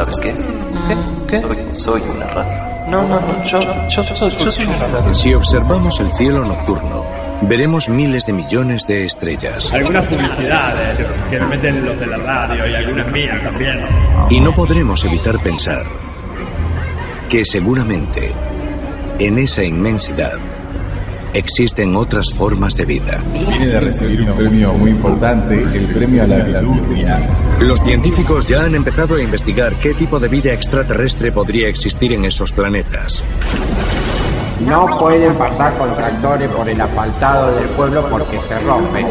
[0.00, 0.34] ¿Sabes qué?
[1.28, 1.36] ¿Qué?
[1.36, 2.88] Soy, soy una radio.
[2.88, 5.12] No, no, no, yo, yo, yo, yo soy una radio.
[5.12, 7.04] Si observamos el cielo nocturno,
[7.42, 9.70] veremos miles de millones de estrellas.
[9.70, 13.78] Algunas publicidades que me meten los de la radio y algunas mías también.
[14.30, 15.84] Y no podremos evitar pensar
[17.28, 18.32] que seguramente
[19.18, 20.38] en esa inmensidad
[21.34, 23.22] existen otras formas de vida.
[23.32, 26.80] Viene de recibir un premio muy importante, el premio a la virtud.
[27.60, 32.24] Los científicos ya han empezado a investigar qué tipo de vida extraterrestre podría existir en
[32.24, 33.22] esos planetas.
[34.60, 39.06] No pueden pasar con tractores por el asfaltado del pueblo porque se rompen.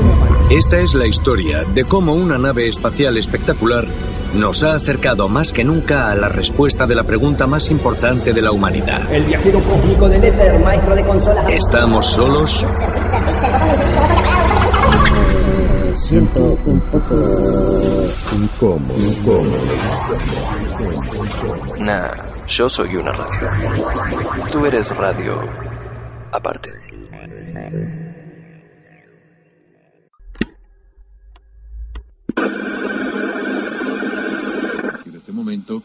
[0.50, 3.86] Esta es la historia de cómo una nave espacial espectacular
[4.34, 8.42] nos ha acercado más que nunca a la respuesta de la pregunta más importante de
[8.42, 9.12] la humanidad.
[9.12, 11.46] El viajero cósmico del éter, maestro de consolas.
[11.50, 12.68] ¿Estamos solos?
[16.10, 17.16] Siento un poco
[18.36, 18.98] incómodo.
[18.98, 19.60] incómodo.
[21.78, 22.10] Nah,
[22.48, 23.48] yo soy una radio.
[24.52, 25.40] Tú eres radio
[26.32, 26.72] aparte.
[35.06, 35.84] En este momento,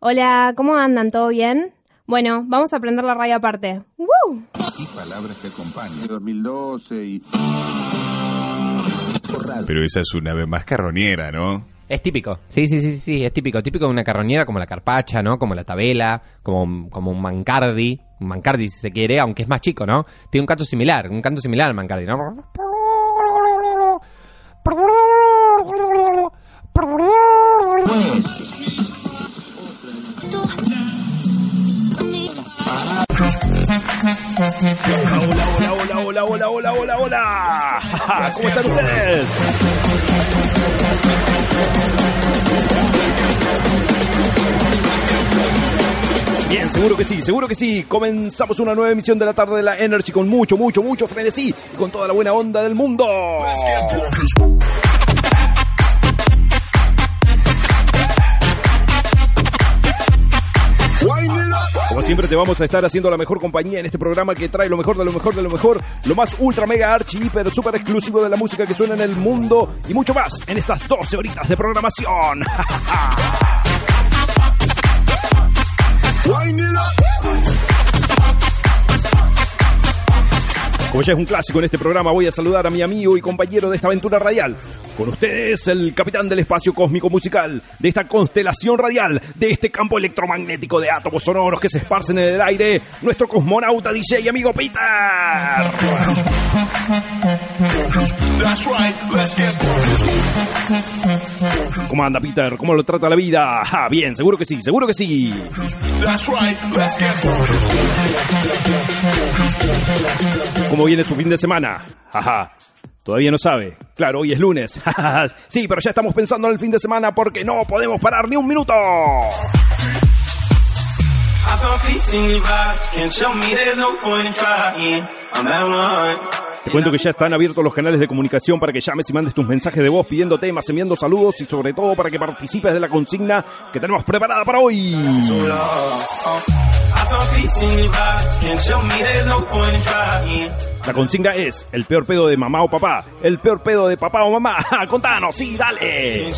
[0.00, 1.10] Hola, ¿cómo andan?
[1.10, 1.74] ¿Todo bien?
[2.06, 3.82] Bueno, vamos a aprender la radio aparte.
[3.98, 4.09] ¡Woo!
[4.78, 6.06] Y palabras que acompañan.
[6.06, 7.22] 2012 y...
[9.66, 11.64] Pero esa es una ave más carroñera, ¿no?
[11.88, 15.22] Es típico, sí, sí, sí, sí, es típico, típico de una carroñera como la carpacha,
[15.22, 15.38] ¿no?
[15.38, 19.60] Como la tabela, como, como un mancardi, un mancardi si se quiere, aunque es más
[19.60, 20.06] chico, ¿no?
[20.30, 22.16] Tiene un canto similar, un canto similar al mancardi, ¿no?
[36.22, 38.30] Hola, hola, hola, hola, hola.
[38.34, 39.26] ¿Cómo están ustedes?
[46.50, 47.84] Bien, seguro que sí, seguro que sí.
[47.88, 51.54] Comenzamos una nueva emisión de la tarde de la Energy con mucho, mucho, mucho frenesí,
[51.78, 53.06] con toda la buena onda del mundo.
[62.30, 64.96] Te vamos a estar haciendo la mejor compañía en este programa que trae lo mejor
[64.96, 68.28] de lo mejor de lo mejor, lo más ultra mega archi hiper super exclusivo de
[68.28, 71.56] la música que suena en el mundo y mucho más en estas 12 horitas de
[71.56, 72.44] programación.
[80.90, 83.20] Como ya es un clásico en este programa, voy a saludar a mi amigo y
[83.20, 84.56] compañero de esta aventura radial.
[84.96, 89.98] Con ustedes, el capitán del espacio cósmico musical, de esta constelación radial, de este campo
[89.98, 94.52] electromagnético de átomos sonoros que se esparcen en el aire, nuestro cosmonauta DJ y amigo
[94.52, 94.80] Peter.
[101.88, 102.56] ¿Cómo anda Peter?
[102.56, 103.62] ¿Cómo lo trata la vida?
[103.62, 105.32] Ah, bien, seguro que sí, seguro que sí.
[110.68, 111.84] ¿Cómo viene su fin de semana?
[112.12, 112.52] Ajá.
[113.02, 113.76] Todavía no sabe.
[113.96, 114.80] Claro, hoy es lunes.
[115.48, 118.36] sí, pero ya estamos pensando en el fin de semana porque no podemos parar ni
[118.36, 118.74] un minuto.
[126.64, 129.32] Te cuento que ya están abiertos los canales de comunicación para que llames y mandes
[129.32, 132.80] tus mensajes de voz pidiendo temas, enviando saludos y sobre todo para que participes de
[132.80, 134.94] la consigna que tenemos preparada para hoy.
[140.86, 144.22] La consigna es el peor pedo de mamá o papá, el peor pedo de papá
[144.24, 144.64] o mamá.
[144.88, 146.32] Contanos, sí, dale.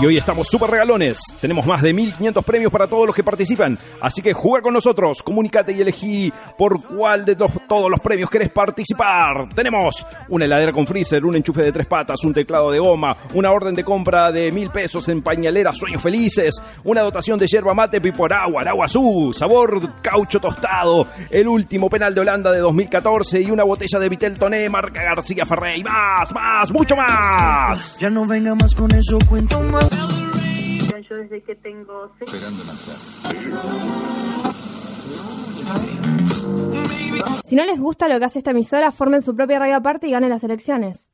[0.00, 1.18] Y hoy estamos súper regalones.
[1.42, 3.78] Tenemos más de 1500 premios para todos los que participan.
[4.00, 8.50] Así que juega con nosotros, comunícate y elegí por cuál de todos los premios querés
[8.50, 9.50] participar.
[9.54, 13.50] Tenemos una heladera con freezer, un enchufe de tres patas, un teclado de goma, una
[13.50, 18.00] orden de compra de mil pesos en pañalera Sueños Felices, una dotación de yerba mate
[18.00, 23.42] Pipor Agua, el agua azul, sabor caucho tostado, el último penal de Holanda de 2014
[23.42, 25.84] y una botella de Vitel Toné marca García Ferrey.
[25.84, 27.98] Más, más, mucho más.
[27.98, 29.89] Ya no venga más con eso, cuento más.
[31.08, 32.94] Yo desde que tengo seis Esperando nacer.
[37.44, 40.12] Si no les gusta lo que hace esta emisora, formen su propia radio aparte y
[40.12, 41.10] ganen las elecciones.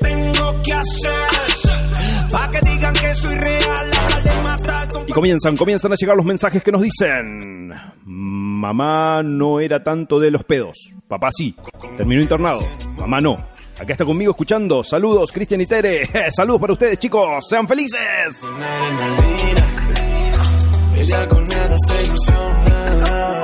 [0.00, 1.12] Tengo que hacer.
[2.30, 3.90] Pa' que digan que soy real.
[5.06, 7.72] Y comienzan, comienzan a llegar los mensajes que nos dicen.
[8.04, 10.76] Mamá no era tanto de los pedos.
[11.08, 11.54] Papá sí.
[11.96, 12.60] Terminó internado.
[12.98, 13.36] Mamá no.
[13.80, 14.84] Acá está conmigo escuchando.
[14.84, 16.08] Saludos, Cristian y Tere.
[16.30, 17.44] Saludos para ustedes, chicos.
[17.48, 18.00] Sean felices.
[20.96, 23.42] Ella con nada se ilusiona.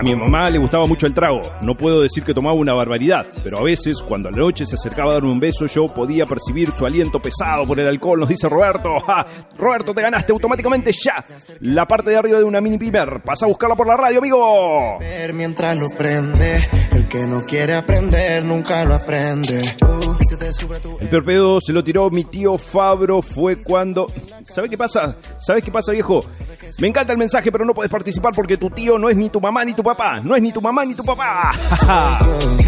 [0.00, 1.42] A mi mamá le gustaba mucho el trago.
[1.60, 4.74] No puedo decir que tomaba una barbaridad, pero a veces, cuando a la noche se
[4.74, 8.30] acercaba a darme un beso, yo podía percibir su aliento pesado por el alcohol, nos
[8.30, 8.98] dice Roberto.
[9.00, 9.26] ¡Ja!
[9.58, 11.22] Roberto, te ganaste automáticamente ya
[11.60, 13.20] la parte de arriba de una mini pimer.
[13.22, 14.98] Pasa a buscarla por la radio, amigo.
[15.00, 16.66] Ver mientras lo prende.
[16.92, 19.60] El que no quiere aprender nunca lo aprende.
[21.00, 24.06] El peor pedo se lo tiró mi tío Fabro fue cuando...
[24.44, 25.16] ¿Sabes qué pasa?
[25.38, 26.24] ¿Sabes qué pasa, viejo?
[26.78, 29.40] Me encanta el mensaje, pero no puedes participar porque tu tío no es ni tu
[29.40, 30.20] mamá ni tu papá.
[30.20, 31.52] No es ni tu mamá ni tu papá.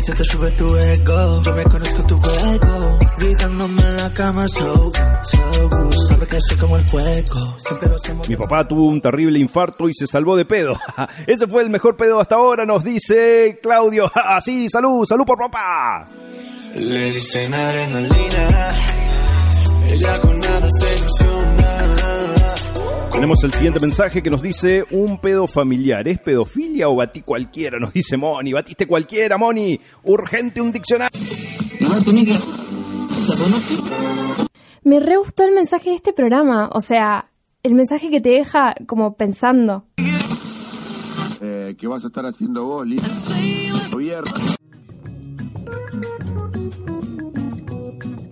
[0.02, 2.98] Se te sube tu ego, yo me conozco tu juego.
[3.18, 4.92] Gritándome en la cama, so good,
[5.24, 5.94] so good.
[6.08, 7.58] Sabe que soy como el fuego.
[7.58, 8.28] Siempre lo hacemos.
[8.28, 10.76] Mi papá tuvo un terrible infarto y se salvó de pedo.
[11.26, 14.10] Ese fue el mejor pedo hasta ahora, nos dice Claudio.
[14.42, 16.08] Sí, salud, salud por papá.
[16.74, 18.72] Le dicen adrenalina.
[19.86, 21.86] Ella con nada se ilusiona.
[23.12, 26.08] Tenemos el siguiente mensaje que nos dice un pedo familiar.
[26.08, 27.78] ¿Es pedofilia o batí cualquiera?
[27.78, 28.52] Nos dice Moni.
[28.52, 29.78] Batiste cualquiera, Moni.
[30.04, 31.20] Urgente un diccionario.
[34.82, 36.70] Me re gustó el mensaje de este programa.
[36.72, 37.30] O sea,
[37.62, 39.84] el mensaje que te deja como pensando.
[41.40, 43.02] Eh, ¿Qué vas a estar haciendo vos, Liz?
[43.92, 44.32] Gobierno.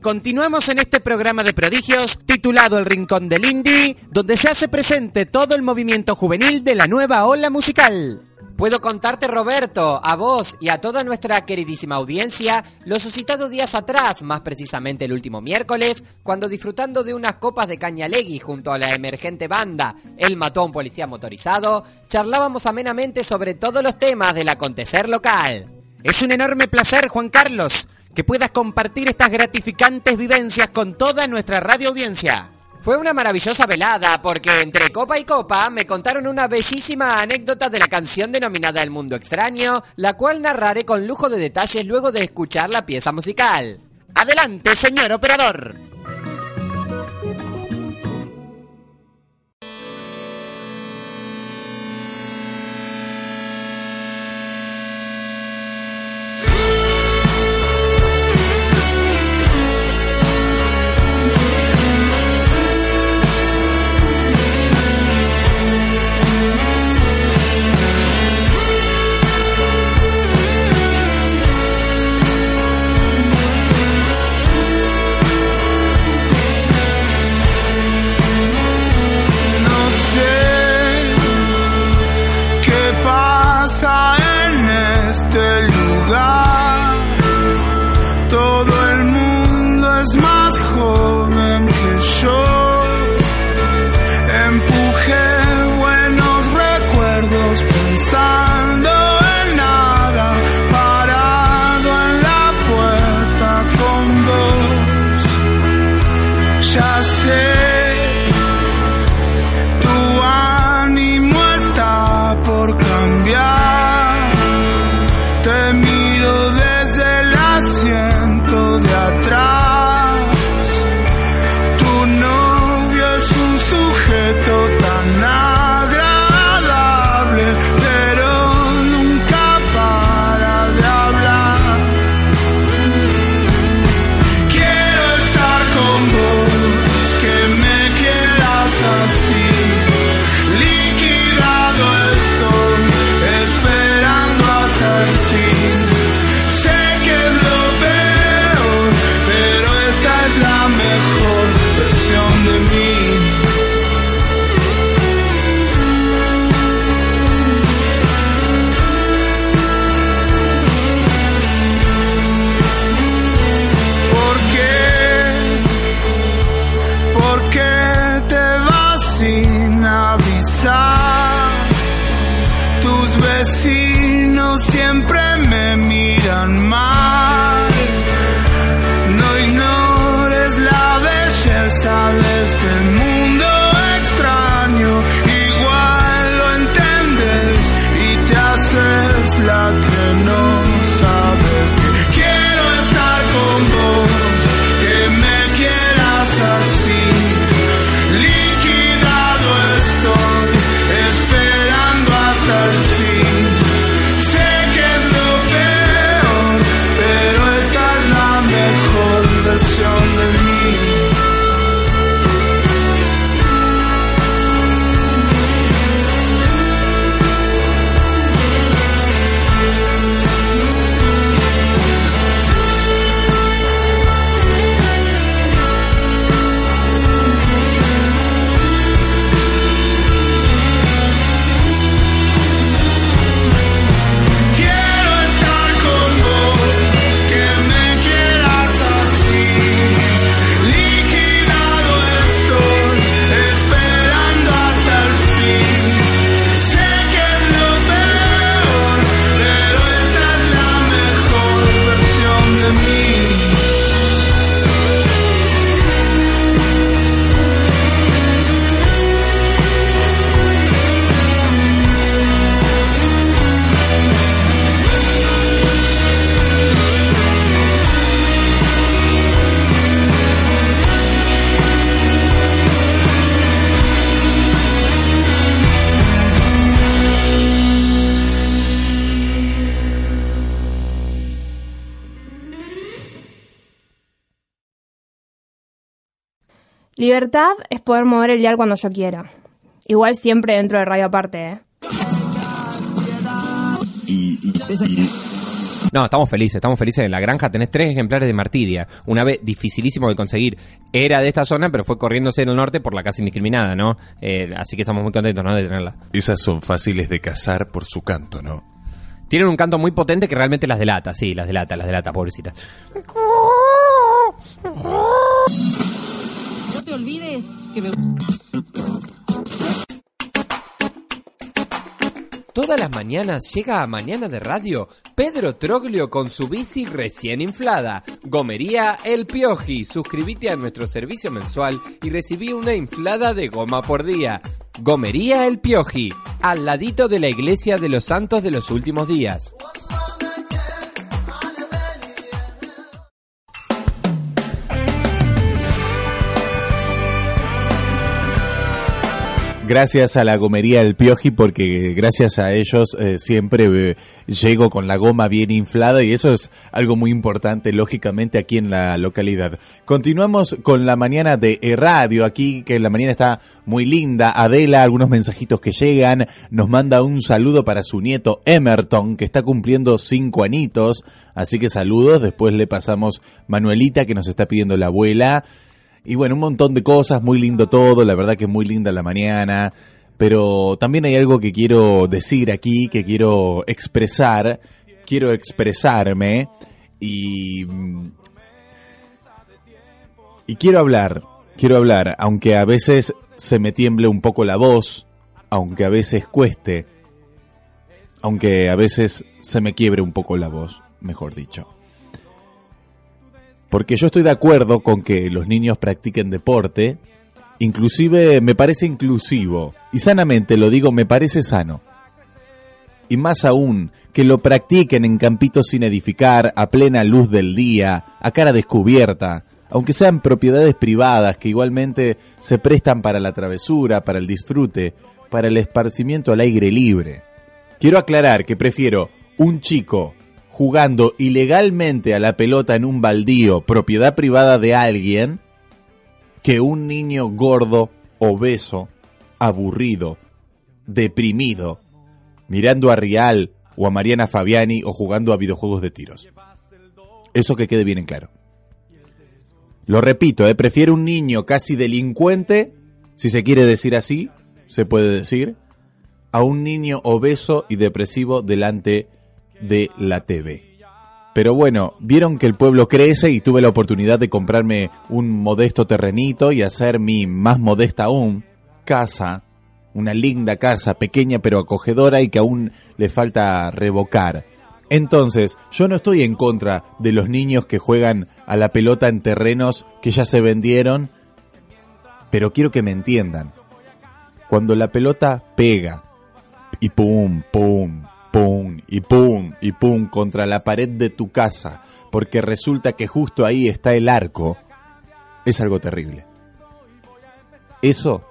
[0.03, 5.27] Continuamos en este programa de prodigios titulado El Rincón del Indie, donde se hace presente
[5.27, 8.23] todo el movimiento juvenil de la nueva ola musical.
[8.57, 14.23] Puedo contarte, Roberto, a vos y a toda nuestra queridísima audiencia, lo suscitado días atrás,
[14.23, 18.95] más precisamente el último miércoles, cuando disfrutando de unas copas de cañalegui junto a la
[18.95, 24.49] emergente banda El Mató a un Policía Motorizado, charlábamos amenamente sobre todos los temas del
[24.49, 25.67] acontecer local.
[26.03, 31.61] Es un enorme placer, Juan Carlos, que puedas compartir estas gratificantes vivencias con toda nuestra
[31.61, 32.51] radio audiencia.
[32.83, 37.79] Fue una maravillosa velada porque entre copa y copa me contaron una bellísima anécdota de
[37.79, 42.25] la canción denominada El Mundo Extraño, la cual narraré con lujo de detalles luego de
[42.25, 43.81] escuchar la pieza musical.
[44.15, 45.90] Adelante, señor operador.
[287.01, 289.31] Libertad es poder mover el dial cuando yo quiera.
[289.89, 291.61] Igual siempre dentro de radio aparte, ¿eh?
[295.95, 297.07] No, estamos felices, estamos felices.
[297.07, 298.87] En la granja tenés tres ejemplares de martidia.
[299.07, 300.59] Una vez dificilísimo de conseguir.
[300.93, 303.97] Era de esta zona, pero fue corriéndose en el norte por la casa indiscriminada, ¿no?
[304.21, 305.55] Eh, así que estamos muy contentos, ¿no?
[305.55, 305.97] De tenerla.
[306.13, 308.63] Esas son fáciles de cazar por su canto, ¿no?
[309.27, 312.53] Tienen un canto muy potente que realmente las delata, sí, las delata, las delata, pobrecitas.
[317.01, 317.91] Olvides que me...
[322.53, 328.05] Todas las mañanas llega a Mañana de Radio Pedro Troglio con su bici recién inflada.
[328.23, 329.87] Gomería El Pioji.
[329.87, 334.43] Suscríbete a nuestro servicio mensual y recibí una inflada de goma por día.
[334.81, 339.55] Gomería El Pioji, al ladito de la iglesia de los santos de los últimos días.
[349.71, 353.97] Gracias a la gomería El Pioji, porque gracias a ellos eh, siempre eh,
[354.27, 358.69] llego con la goma bien inflada y eso es algo muy importante, lógicamente, aquí en
[358.69, 359.61] la localidad.
[359.85, 364.33] Continuamos con la mañana de radio, aquí que la mañana está muy linda.
[364.35, 369.45] Adela, algunos mensajitos que llegan, nos manda un saludo para su nieto Emerton, que está
[369.45, 371.05] cumpliendo cinco anitos.
[371.33, 375.45] Así que saludos, después le pasamos Manuelita, que nos está pidiendo la abuela.
[376.05, 378.91] Y bueno, un montón de cosas, muy lindo todo, la verdad que es muy linda
[378.91, 379.73] la mañana,
[380.17, 384.61] pero también hay algo que quiero decir aquí, que quiero expresar,
[385.07, 386.49] quiero expresarme
[386.99, 387.67] y...
[390.47, 391.23] Y quiero hablar,
[391.57, 395.07] quiero hablar, aunque a veces se me tiemble un poco la voz,
[395.49, 396.87] aunque a veces cueste,
[398.21, 401.69] aunque a veces se me quiebre un poco la voz, mejor dicho.
[403.71, 406.99] Porque yo estoy de acuerdo con que los niños practiquen deporte,
[407.61, 411.81] inclusive me parece inclusivo, y sanamente lo digo, me parece sano.
[413.09, 418.05] Y más aún, que lo practiquen en campitos sin edificar, a plena luz del día,
[418.21, 424.19] a cara descubierta, aunque sean propiedades privadas que igualmente se prestan para la travesura, para
[424.19, 424.95] el disfrute,
[425.31, 427.23] para el esparcimiento al aire libre.
[427.79, 430.15] Quiero aclarar que prefiero un chico
[430.61, 435.41] jugando ilegalmente a la pelota en un baldío, propiedad privada de alguien,
[436.43, 438.87] que un niño gordo, obeso,
[439.39, 440.19] aburrido,
[440.87, 441.81] deprimido,
[442.47, 446.29] mirando a Rial o a Mariana Fabiani o jugando a videojuegos de tiros.
[447.33, 448.29] Eso que quede bien en claro.
[449.87, 450.55] Lo repito, ¿eh?
[450.55, 452.75] prefiero un niño casi delincuente,
[453.17, 454.29] si se quiere decir así,
[454.67, 455.57] se puede decir,
[456.33, 459.20] a un niño obeso y depresivo delante de
[459.99, 460.71] la TV.
[461.33, 465.87] Pero bueno, vieron que el pueblo crece y tuve la oportunidad de comprarme un modesto
[465.87, 468.45] terrenito y hacer mi más modesta aún
[468.85, 469.45] casa,
[469.95, 474.45] una linda casa, pequeña pero acogedora y que aún le falta revocar.
[474.89, 479.21] Entonces, yo no estoy en contra de los niños que juegan a la pelota en
[479.21, 481.11] terrenos que ya se vendieron,
[482.31, 483.53] pero quiero que me entiendan.
[484.49, 486.03] Cuando la pelota pega
[486.81, 492.41] y pum, pum, pum y pum y pum contra la pared de tu casa, porque
[492.41, 494.57] resulta que justo ahí está el arco,
[495.45, 496.27] es algo terrible.
[497.83, 498.25] Eso,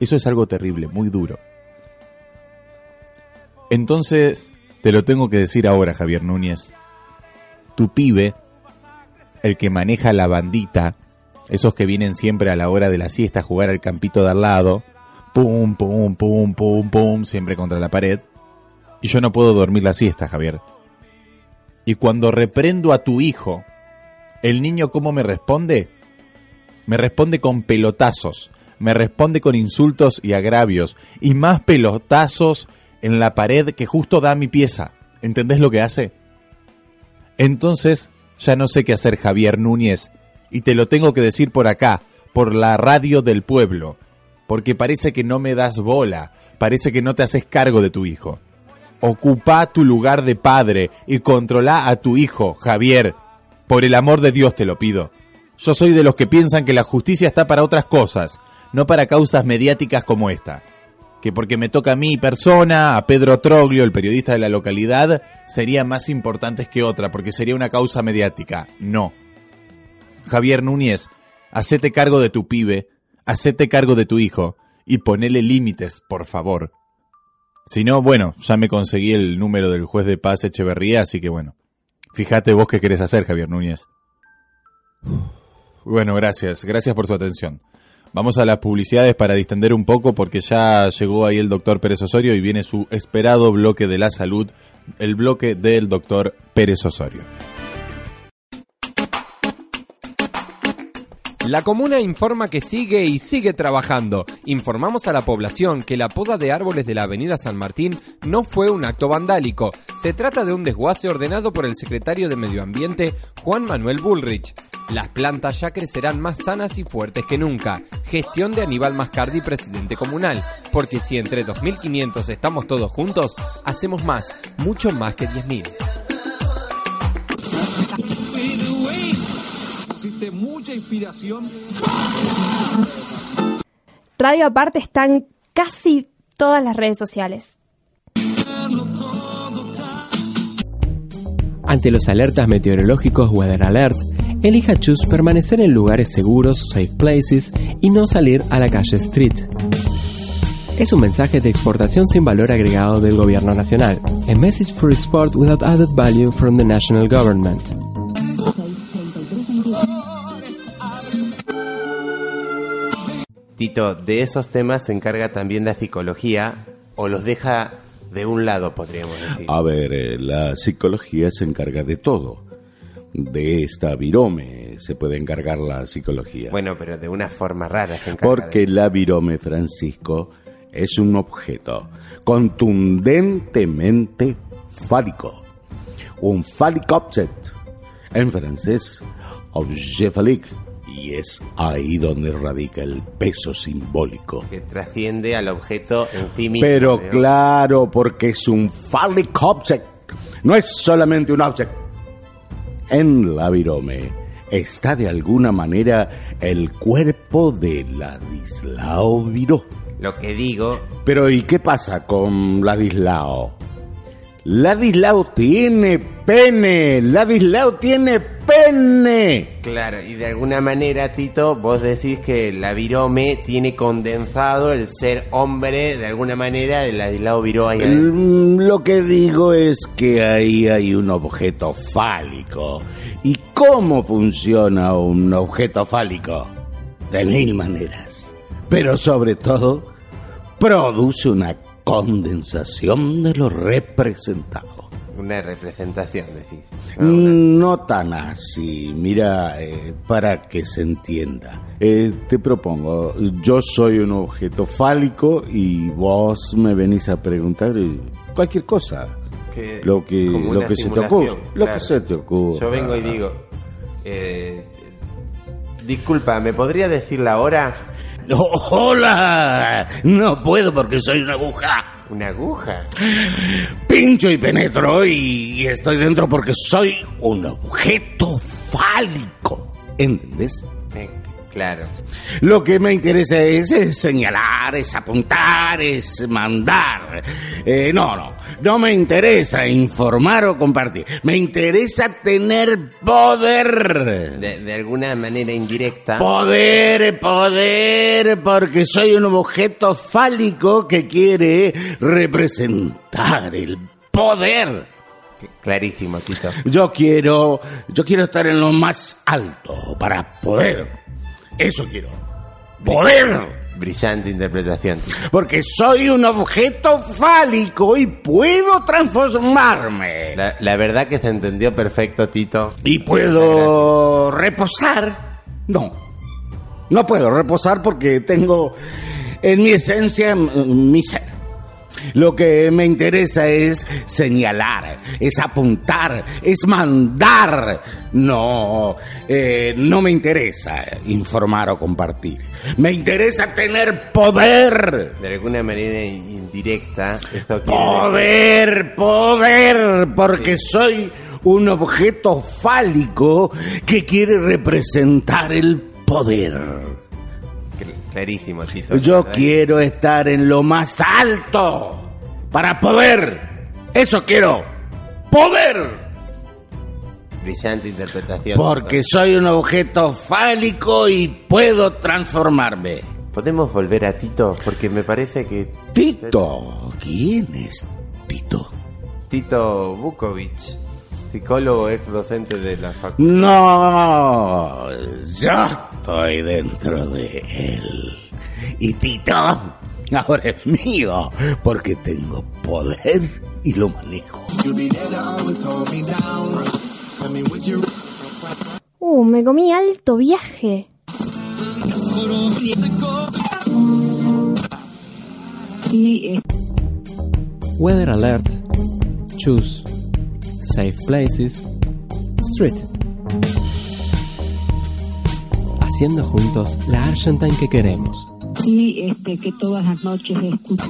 [0.00, 1.38] eso es algo terrible, muy duro.
[3.70, 6.72] Entonces, te lo tengo que decir ahora, Javier Núñez.
[7.74, 8.34] Tu pibe,
[9.42, 10.96] el que maneja la bandita,
[11.48, 14.30] esos que vienen siempre a la hora de la siesta a jugar al campito de
[14.30, 14.82] al lado,
[15.34, 18.20] pum, pum, pum, pum, pum, siempre contra la pared,
[19.00, 20.60] y yo no puedo dormir la siesta, Javier.
[21.84, 23.64] Y cuando reprendo a tu hijo,
[24.42, 25.88] ¿el niño cómo me responde?
[26.86, 32.68] Me responde con pelotazos, me responde con insultos y agravios, y más pelotazos
[33.02, 34.92] en la pared que justo da mi pieza.
[35.22, 36.12] ¿Entendés lo que hace?
[37.38, 38.08] Entonces,
[38.38, 40.10] ya no sé qué hacer, Javier Núñez,
[40.50, 43.96] y te lo tengo que decir por acá, por la radio del pueblo,
[44.46, 48.06] porque parece que no me das bola, parece que no te haces cargo de tu
[48.06, 48.38] hijo.
[49.00, 53.14] Ocupa tu lugar de padre y controla a tu hijo, Javier.
[53.66, 55.12] Por el amor de Dios te lo pido.
[55.58, 58.38] Yo soy de los que piensan que la justicia está para otras cosas,
[58.72, 60.62] no para causas mediáticas como esta.
[61.20, 65.22] Que porque me toca a mí persona, a Pedro Troglio, el periodista de la localidad,
[65.48, 68.68] sería más importantes que otra, porque sería una causa mediática.
[68.78, 69.12] No.
[70.26, 71.08] Javier Núñez,
[71.50, 72.88] hacete cargo de tu pibe,
[73.26, 74.56] hacete cargo de tu hijo,
[74.86, 76.72] y ponele límites, por favor.
[77.68, 81.28] Si no, bueno, ya me conseguí el número del juez de paz Echeverría, así que
[81.28, 81.54] bueno.
[82.14, 83.84] Fíjate vos qué querés hacer, Javier Núñez.
[85.84, 86.64] Bueno, gracias.
[86.64, 87.60] Gracias por su atención.
[88.14, 92.00] Vamos a las publicidades para distender un poco porque ya llegó ahí el doctor Pérez
[92.00, 94.50] Osorio y viene su esperado bloque de la salud,
[94.98, 97.20] el bloque del doctor Pérez Osorio.
[101.48, 104.26] La comuna informa que sigue y sigue trabajando.
[104.44, 108.44] Informamos a la población que la poda de árboles de la avenida San Martín no
[108.44, 109.72] fue un acto vandálico.
[109.96, 114.54] Se trata de un desguace ordenado por el secretario de Medio Ambiente, Juan Manuel Bullrich.
[114.90, 117.82] Las plantas ya crecerán más sanas y fuertes que nunca.
[118.04, 120.44] Gestión de Aníbal Mascardi, presidente comunal.
[120.70, 123.34] Porque si entre 2.500 estamos todos juntos,
[123.64, 125.97] hacemos más, mucho más que 10.000.
[130.38, 131.48] mucha inspiración.
[134.18, 137.60] Radio Aparte está en casi todas las redes sociales.
[141.64, 143.96] Ante los alertas meteorológicos Weather Alert,
[144.42, 149.34] elija Choose permanecer en lugares seguros, safe places, y no salir a la calle Street.
[150.78, 154.00] Es un mensaje de exportación sin valor agregado del gobierno nacional.
[154.28, 157.87] A message for sport without added value from the national government.
[163.58, 167.80] Tito, de esos temas se encarga también la psicología o los deja
[168.12, 169.46] de un lado, podríamos decir.
[169.48, 172.44] A ver, eh, la psicología se encarga de todo.
[173.12, 176.52] De esta virome se puede encargar la psicología.
[176.52, 178.32] Bueno, pero de una forma rara se encarga.
[178.32, 180.30] Porque la virome, Francisco,
[180.70, 181.88] es un objeto
[182.22, 184.36] contundentemente
[184.70, 185.42] fálico.
[186.20, 187.48] Un phallic object.
[188.14, 189.02] En francés,
[189.50, 190.67] objet phallique.
[190.98, 194.44] Y es ahí donde radica el peso simbólico.
[194.50, 196.66] Que trasciende al objeto en sí mismo.
[196.66, 197.08] Pero ¿no?
[197.08, 199.86] claro, porque es un phallic object.
[200.42, 201.70] No es solamente un object.
[202.90, 204.10] En la virome
[204.50, 209.64] está de alguna manera el cuerpo de Ladislao Viró.
[210.00, 213.52] Lo que digo, Pero ¿y qué pasa con Ladislao?
[214.44, 217.02] Ladislao tiene pene.
[217.02, 219.58] Ladislao tiene pene.
[219.62, 225.28] claro, y de alguna manera, Tito, vos decís que la virome tiene condensado el ser
[225.30, 227.80] hombre, de alguna manera, de Ladislao Viró ahí.
[227.80, 232.80] Mm, Lo que digo es que ahí hay un objeto fálico.
[233.22, 236.46] ¿Y cómo funciona un objeto fálico?
[237.12, 238.32] De mil maneras.
[238.68, 239.92] Pero sobre todo,
[240.58, 244.77] produce una condensación de lo representado.
[245.18, 246.60] Una representación, decís.
[246.96, 248.92] Mm, No tan así.
[248.96, 251.60] Mira, eh, para que se entienda.
[251.80, 257.98] Eh, te propongo, yo soy un objeto fálico y vos me venís a preguntar eh,
[258.34, 259.08] cualquier cosa.
[259.52, 261.34] Que- Lo que, lo una que se te ocurra.
[261.54, 262.60] Lo que se te ocurra.
[262.60, 263.32] Yo vengo y digo,
[264.04, 264.64] eh,
[265.84, 267.74] disculpa, ¿me podría decir la hora?
[268.70, 269.86] ¡Hola!
[270.04, 271.97] No puedo porque soy una aguja.
[272.10, 272.86] ¿Una aguja?
[273.86, 279.72] Pincho y penetro y estoy dentro porque soy un objeto fálico.
[279.98, 280.64] ¿Entendés?
[281.58, 281.86] Claro.
[282.42, 287.20] Lo que me interesa es, es señalar, es apuntar, es mandar.
[287.66, 291.04] Eh, no, no, no me interesa informar o compartir.
[291.24, 294.38] Me interesa tener poder.
[294.38, 296.16] De, de alguna manera indirecta.
[296.18, 303.76] Poder, poder, porque soy un objeto fálico que quiere representar el
[304.12, 304.86] poder.
[305.62, 306.50] Clarísimo, Tito.
[306.64, 311.07] Yo quiero, yo quiero estar en lo más alto para poder.
[311.58, 312.08] Eso quiero.
[312.84, 313.58] Poder.
[313.76, 315.00] Brillante interpretación.
[315.30, 320.34] Porque soy un objeto fálico y puedo transformarme.
[320.36, 322.74] La, la verdad que se entendió perfecto, Tito.
[322.84, 325.42] Y puedo reposar.
[325.68, 325.92] No.
[326.90, 328.74] No puedo reposar porque tengo
[329.42, 331.37] en mi esencia mi ser.
[332.14, 337.82] Lo que me interesa es señalar, es apuntar, es mandar.
[338.12, 338.96] No,
[339.28, 342.40] eh, no me interesa informar o compartir.
[342.76, 345.14] Me interesa tener poder.
[345.20, 347.18] De alguna manera indirecta,
[347.64, 351.10] Poder, poder, porque soy
[351.44, 353.52] un objeto fálico
[353.86, 357.07] que quiere representar el poder.
[358.26, 358.96] Tito.
[358.96, 359.32] Yo ¿verdad?
[359.32, 362.00] quiero estar en lo más alto
[362.50, 363.70] para poder.
[363.94, 364.64] Eso quiero.
[365.30, 366.08] Poder.
[367.42, 368.56] Brillante interpretación.
[368.56, 373.00] Porque soy un objeto fálico y puedo transformarme.
[373.32, 374.56] ¿Podemos volver a Tito?
[374.64, 375.72] Porque me parece que...
[375.92, 376.92] Tito.
[377.00, 377.86] ¿Quién es
[378.26, 378.70] Tito?
[379.28, 380.58] Tito Bukovic,
[381.30, 383.24] psicólogo ex docente de la facultad.
[383.24, 385.66] No, yo
[385.98, 388.30] estoy dentro de él.
[388.78, 389.34] Y Tito
[390.16, 391.30] ahora es mío
[391.62, 393.22] porque tengo poder
[393.62, 394.44] y lo manejo.
[399.00, 400.88] Uh, me comí alto viaje.
[407.78, 408.48] Weather Alert.
[409.38, 409.87] Choose.
[410.74, 411.66] Safe Places.
[412.40, 412.74] Street.
[415.80, 418.28] Haciendo juntos la Argentine que queremos.
[418.64, 420.84] Y este, que todas las noches escucho.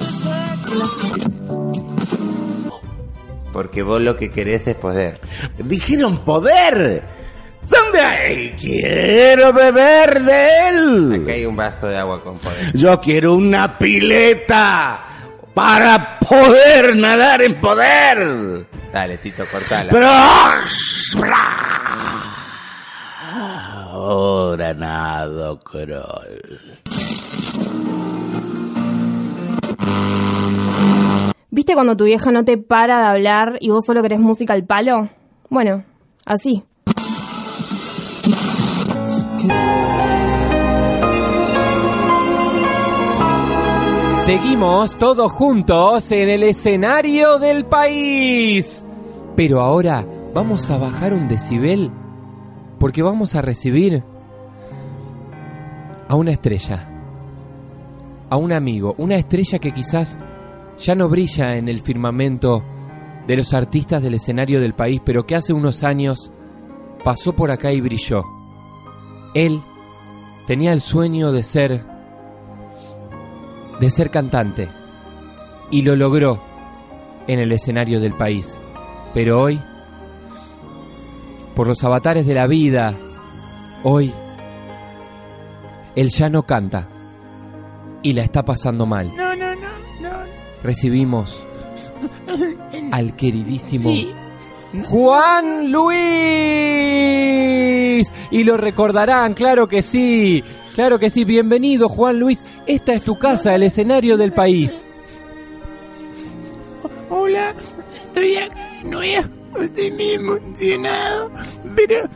[3.53, 5.19] Porque vos lo que querés es poder.
[5.63, 7.03] Dijeron poder.
[7.69, 8.49] ¿Dónde hay?
[8.59, 11.21] Quiero beber de él.
[11.23, 12.75] Acá hay un vaso de agua con poder.
[12.75, 15.05] Yo quiero una pileta
[15.53, 18.67] para poder nadar en poder.
[18.91, 19.91] Dale, Tito, cortala.
[23.91, 26.59] Ahora nado, Kroll.
[31.51, 34.65] ¿Viste cuando tu vieja no te para de hablar y vos solo querés música al
[34.65, 35.09] palo?
[35.49, 35.83] Bueno,
[36.25, 36.63] así.
[44.29, 48.85] Seguimos todos juntos en el escenario del país.
[49.35, 51.89] Pero ahora vamos a bajar un decibel
[52.77, 54.03] porque vamos a recibir
[56.07, 56.87] a una estrella,
[58.29, 60.19] a un amigo, una estrella que quizás
[60.77, 62.63] ya no brilla en el firmamento
[63.25, 66.31] de los artistas del escenario del país, pero que hace unos años
[67.03, 68.23] pasó por acá y brilló.
[69.33, 69.59] Él
[70.45, 71.88] tenía el sueño de ser
[73.79, 74.67] de ser cantante
[75.71, 76.41] y lo logró
[77.27, 78.57] en el escenario del país.
[79.13, 79.59] Pero hoy,
[81.55, 82.93] por los avatares de la vida,
[83.83, 84.13] hoy
[85.95, 86.87] él ya no canta
[88.01, 89.15] y la está pasando mal.
[89.15, 89.69] No, no, no,
[90.01, 90.09] no.
[90.63, 91.45] Recibimos
[92.91, 93.91] al queridísimo
[94.87, 95.89] Juan Luis.
[98.31, 100.43] Y lo recordarán, claro que sí.
[100.75, 102.45] Claro que sí, bienvenido Juan Luis.
[102.65, 104.85] Esta es tu casa, el escenario del país.
[107.09, 107.53] Hola,
[108.01, 109.27] estoy acá de nuevo.
[109.59, 111.31] Estoy muy emocionado,
[111.75, 112.07] pero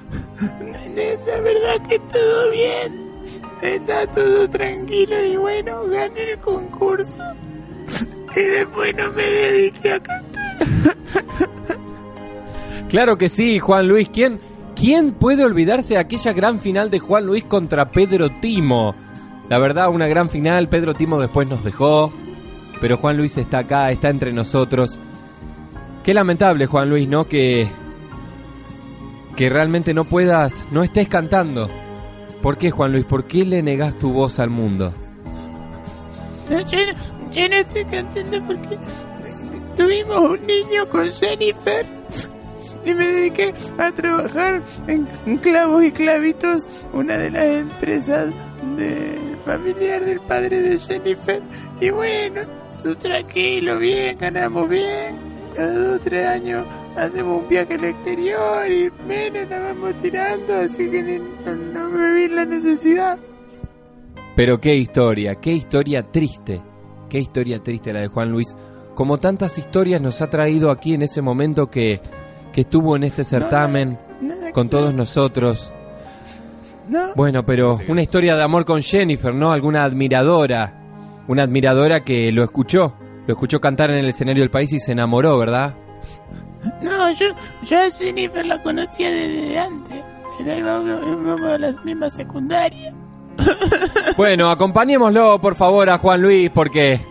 [0.96, 3.04] la verdad que todo bien.
[3.62, 7.20] Está todo tranquilo y bueno, gané el concurso.
[8.36, 10.68] Y después no me dediqué a cantar.
[12.90, 14.10] Claro que sí, Juan Luis.
[14.10, 14.40] ¿Quién,
[14.84, 18.94] ¿Quién puede olvidarse de aquella gran final de Juan Luis contra Pedro Timo?
[19.48, 20.68] La verdad, una gran final.
[20.68, 22.12] Pedro Timo después nos dejó.
[22.82, 25.00] Pero Juan Luis está acá, está entre nosotros.
[26.04, 27.30] Qué lamentable, Juan Luis, ¿no?
[27.30, 27.70] Que.
[29.38, 30.66] Que realmente no puedas.
[30.70, 31.70] No estés cantando.
[32.42, 33.06] ¿Por qué, Juan Luis?
[33.06, 34.94] ¿Por qué le negás tu voz al mundo?
[36.50, 38.78] No, yo, no, yo no estoy cantando porque
[39.78, 41.86] tuvimos un niño con Jennifer
[42.86, 45.06] y me dediqué a trabajar en
[45.38, 48.34] clavos y clavitos, una de las empresas
[48.78, 51.42] del familiar del padre de Jennifer.
[51.80, 52.42] Y bueno,
[52.84, 55.18] todo tranquilo, bien, ganamos bien.
[55.56, 56.66] Cada dos o tres años
[56.96, 62.14] hacemos un viaje al exterior y menos la vamos tirando, así que no, no me
[62.14, 63.18] vi la necesidad.
[64.36, 66.64] Pero qué historia, qué historia triste.
[67.10, 68.56] Qué historia triste la de Juan Luis.
[68.96, 72.02] Como tantas historias nos ha traído aquí en ese momento que,
[72.54, 74.00] que estuvo en este certamen
[74.54, 75.74] con todos nosotros.
[76.88, 77.14] No.
[77.16, 79.52] Bueno, pero una historia de amor con Jennifer, ¿no?
[79.52, 80.80] Alguna admiradora.
[81.28, 82.96] Una admiradora que lo escuchó.
[83.26, 85.74] Lo escuchó cantar en el escenario del país y se enamoró, ¿verdad?
[86.82, 87.28] No, yo,
[87.66, 90.04] yo a Jennifer la conocía desde antes.
[90.40, 92.94] Era íbamos a la misma secundaria.
[94.16, 97.02] Bueno, acompañémoslo, por favor, a Juan Luis, porque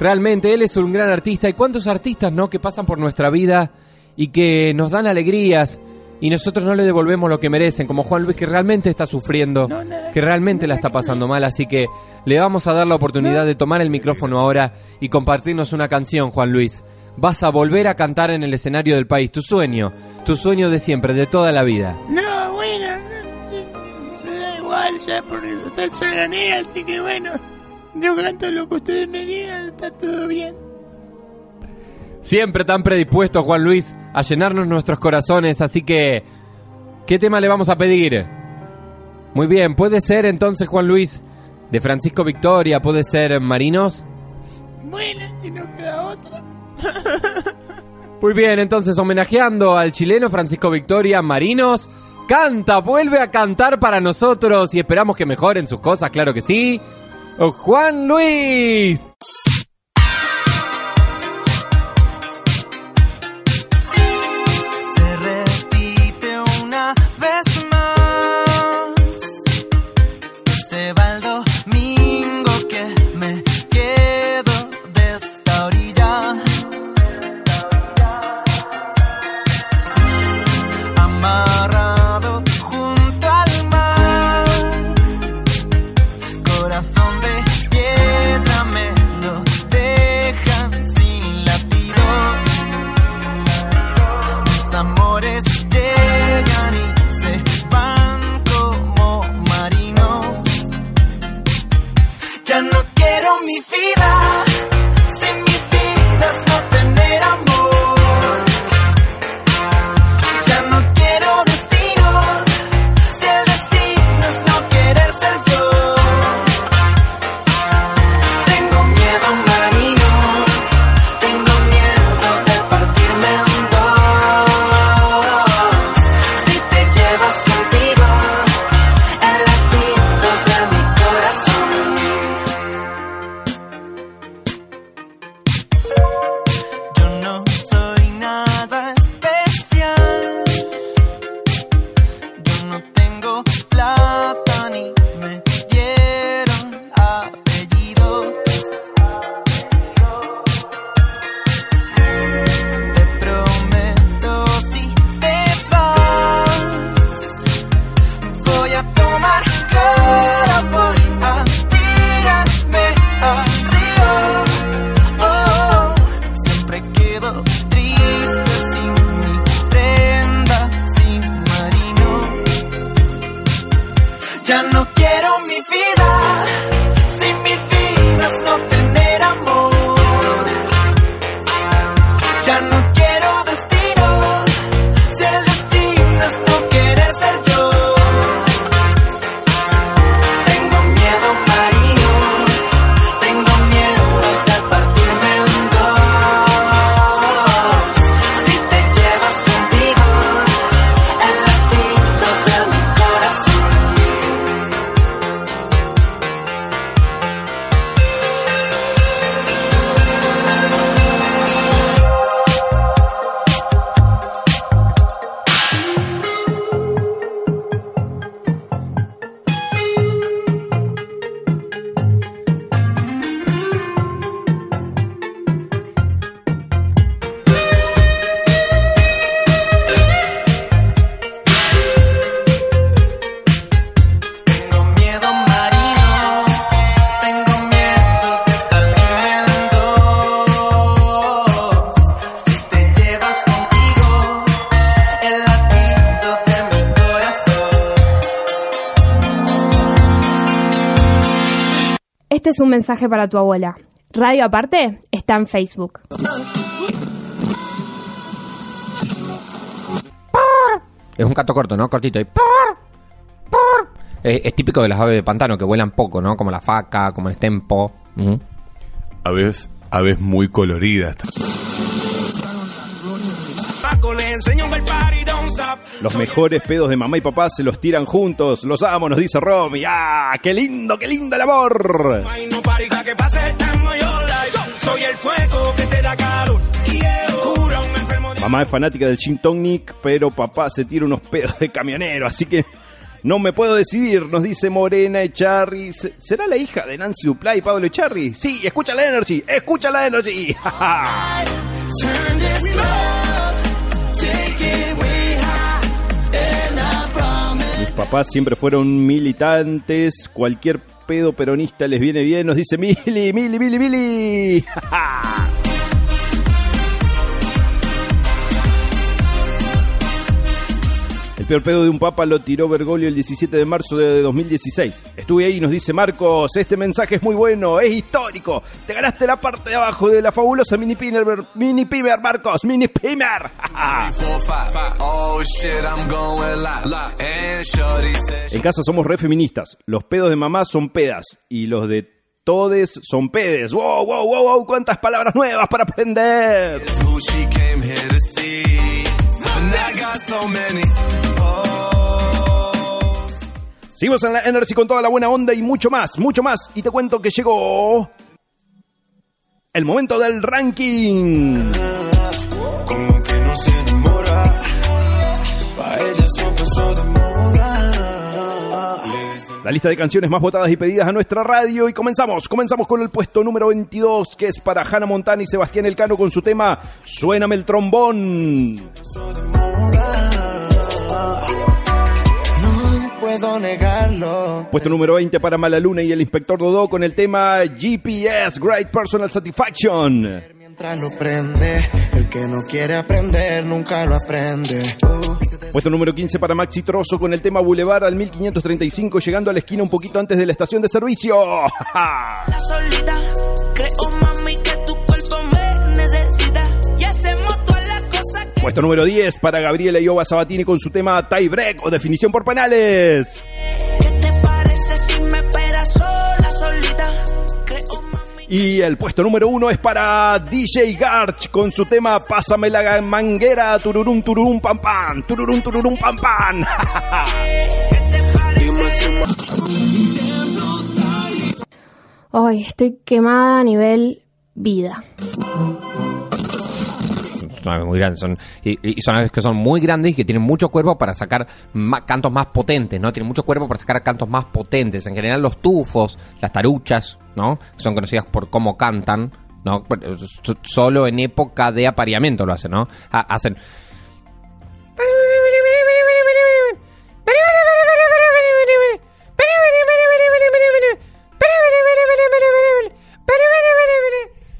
[0.00, 1.50] realmente él es un gran artista.
[1.50, 3.70] ¿Y cuántos artistas, no, que pasan por nuestra vida
[4.16, 5.80] y que nos dan alegrías
[6.20, 7.86] y nosotros no le devolvemos lo que merecen?
[7.86, 9.68] Como Juan Luis, que realmente está sufriendo,
[10.12, 11.44] que realmente la está pasando mal.
[11.44, 11.86] Así que
[12.24, 16.30] le vamos a dar la oportunidad de tomar el micrófono ahora y compartirnos una canción,
[16.30, 16.82] Juan Luis.
[17.18, 19.92] Vas a volver a cantar en el escenario del país, tu sueño,
[20.24, 21.98] tu sueño de siempre, de toda la vida.
[22.10, 27.32] No, bueno, no, me da igual ya, porque total ya gané, así que bueno,
[27.94, 30.65] yo canto lo que ustedes me digan, está todo bien.
[32.26, 36.24] Siempre tan predispuesto, Juan Luis, a llenarnos nuestros corazones, así que...
[37.06, 38.26] ¿Qué tema le vamos a pedir?
[39.32, 41.22] Muy bien, puede ser entonces, Juan Luis,
[41.70, 44.04] de Francisco Victoria, puede ser Marinos.
[44.82, 46.42] Bueno, si no queda otra.
[48.20, 51.88] Muy bien, entonces homenajeando al chileno Francisco Victoria, Marinos,
[52.26, 56.80] canta, vuelve a cantar para nosotros y esperamos que mejoren sus cosas, claro que sí.
[57.38, 59.15] Juan Luis.
[252.28, 253.76] Este es un mensaje para tu abuela.
[254.12, 256.00] Radio aparte está en Facebook.
[261.16, 261.88] Es un canto corto, ¿no?
[261.88, 262.20] Cortito.
[262.20, 262.26] Y
[264.22, 266.36] Eh, es típico de las aves de pantano que vuelan poco, ¿no?
[266.36, 267.92] Como la faca, como el tempo.
[269.24, 271.16] Aves, aves muy coloridas.
[273.82, 275.35] Paco le enseñó stop.
[276.02, 278.64] Los mejores pedos de mamá y papá se los tiran juntos.
[278.64, 279.82] Los amo, nos dice Romy.
[279.86, 280.32] ¡Ah!
[280.42, 282.22] ¡Qué lindo, qué lindo el amor!
[284.80, 286.60] Soy el fuego que te da calor.
[288.40, 292.46] Mamá es fanática del gin tonic, pero papá se tira unos pedos de camionero, así
[292.46, 292.64] que
[293.24, 295.92] no me puedo decidir, nos dice Morena Echarri.
[295.92, 298.34] ¿Se- ¿Será la hija de Nancy Duplay y Pablo Echarri?
[298.34, 300.54] Sí, escucha la Energy, escucha la Energy.
[307.96, 313.78] papás siempre fueron militantes, cualquier pedo peronista les viene bien, nos dice Mili, Mili, Mili,
[313.78, 314.64] Mili.
[321.46, 325.04] peor pedo de un papa lo tiró Bergoglio el 17 de marzo de 2016.
[325.16, 328.62] Estuve ahí y nos dice Marcos, este mensaje es muy bueno, es histórico.
[328.86, 331.24] Te ganaste la parte de abajo de la fabulosa mini pimer,
[331.54, 333.50] mini pimer Marcos, mini pimer.
[338.52, 339.78] En casa somos re feministas.
[339.86, 342.08] Los pedos de mamá son pedas y los de
[342.44, 343.72] todes son pedes.
[343.72, 346.82] Wow, wow, wow, wow, cuántas palabras nuevas para aprender.
[353.94, 356.70] Seguimos en la Energy con toda la buena onda y mucho más, mucho más.
[356.74, 358.10] Y te cuento que llegó
[359.72, 361.72] el momento del ranking.
[362.86, 364.15] Como que no.
[369.66, 373.02] La lista de canciones más votadas y pedidas a nuestra radio y comenzamos, comenzamos con
[373.02, 376.78] el puesto número 22 que es para Hannah Montana y Sebastián Elcano con su tema
[377.02, 378.92] Suéname el trombón.
[383.20, 384.68] Puedo negarlo.
[384.70, 389.32] Puesto número 20 para Malaluna y el Inspector Dodó con el tema GPS Great Personal
[389.32, 390.55] Satisfaction.
[390.78, 394.82] Mientras lo prende, el que no quiere aprender nunca lo aprende.
[395.02, 399.54] Uh, Puesto número 15 para Maxi Trozo con el tema Boulevard al 1535 llegando a
[399.54, 401.34] la esquina un poquito antes de la estación de servicio.
[401.94, 403.32] La soledad,
[403.72, 409.06] creo mami que tu cuerpo me necesita y hacemos todas las cosas que Puesto número
[409.06, 413.42] 10 para Gabriela Ioba Sabatini con su tema tie break o definición por penales.
[413.98, 417.35] te parece si me esperas sola, solita.
[418.48, 423.76] Y el puesto número 1 es para DJ Garch con su tema Pásame la manguera,
[423.80, 426.64] tururum tururum pam pam, tururum tururum pam pam.
[432.32, 434.22] Ay, estoy quemada a nivel
[434.54, 435.02] vida.
[437.66, 438.22] Son aves muy grandes,
[438.62, 441.48] y, son aves que son muy grandes y que tienen mucho cuerpo para sacar
[442.06, 443.12] cantos más potentes, ¿no?
[443.12, 445.04] Tienen mucho cuerpo para sacar cantos más potentes.
[445.06, 447.58] En general los tufos, las taruchas, ¿no?
[447.74, 449.32] Son conocidas por cómo cantan,
[449.64, 449.82] ¿no?
[450.62, 452.86] Solo en época de apareamiento lo hacen, ¿no?
[453.10, 453.56] Ha- hacen...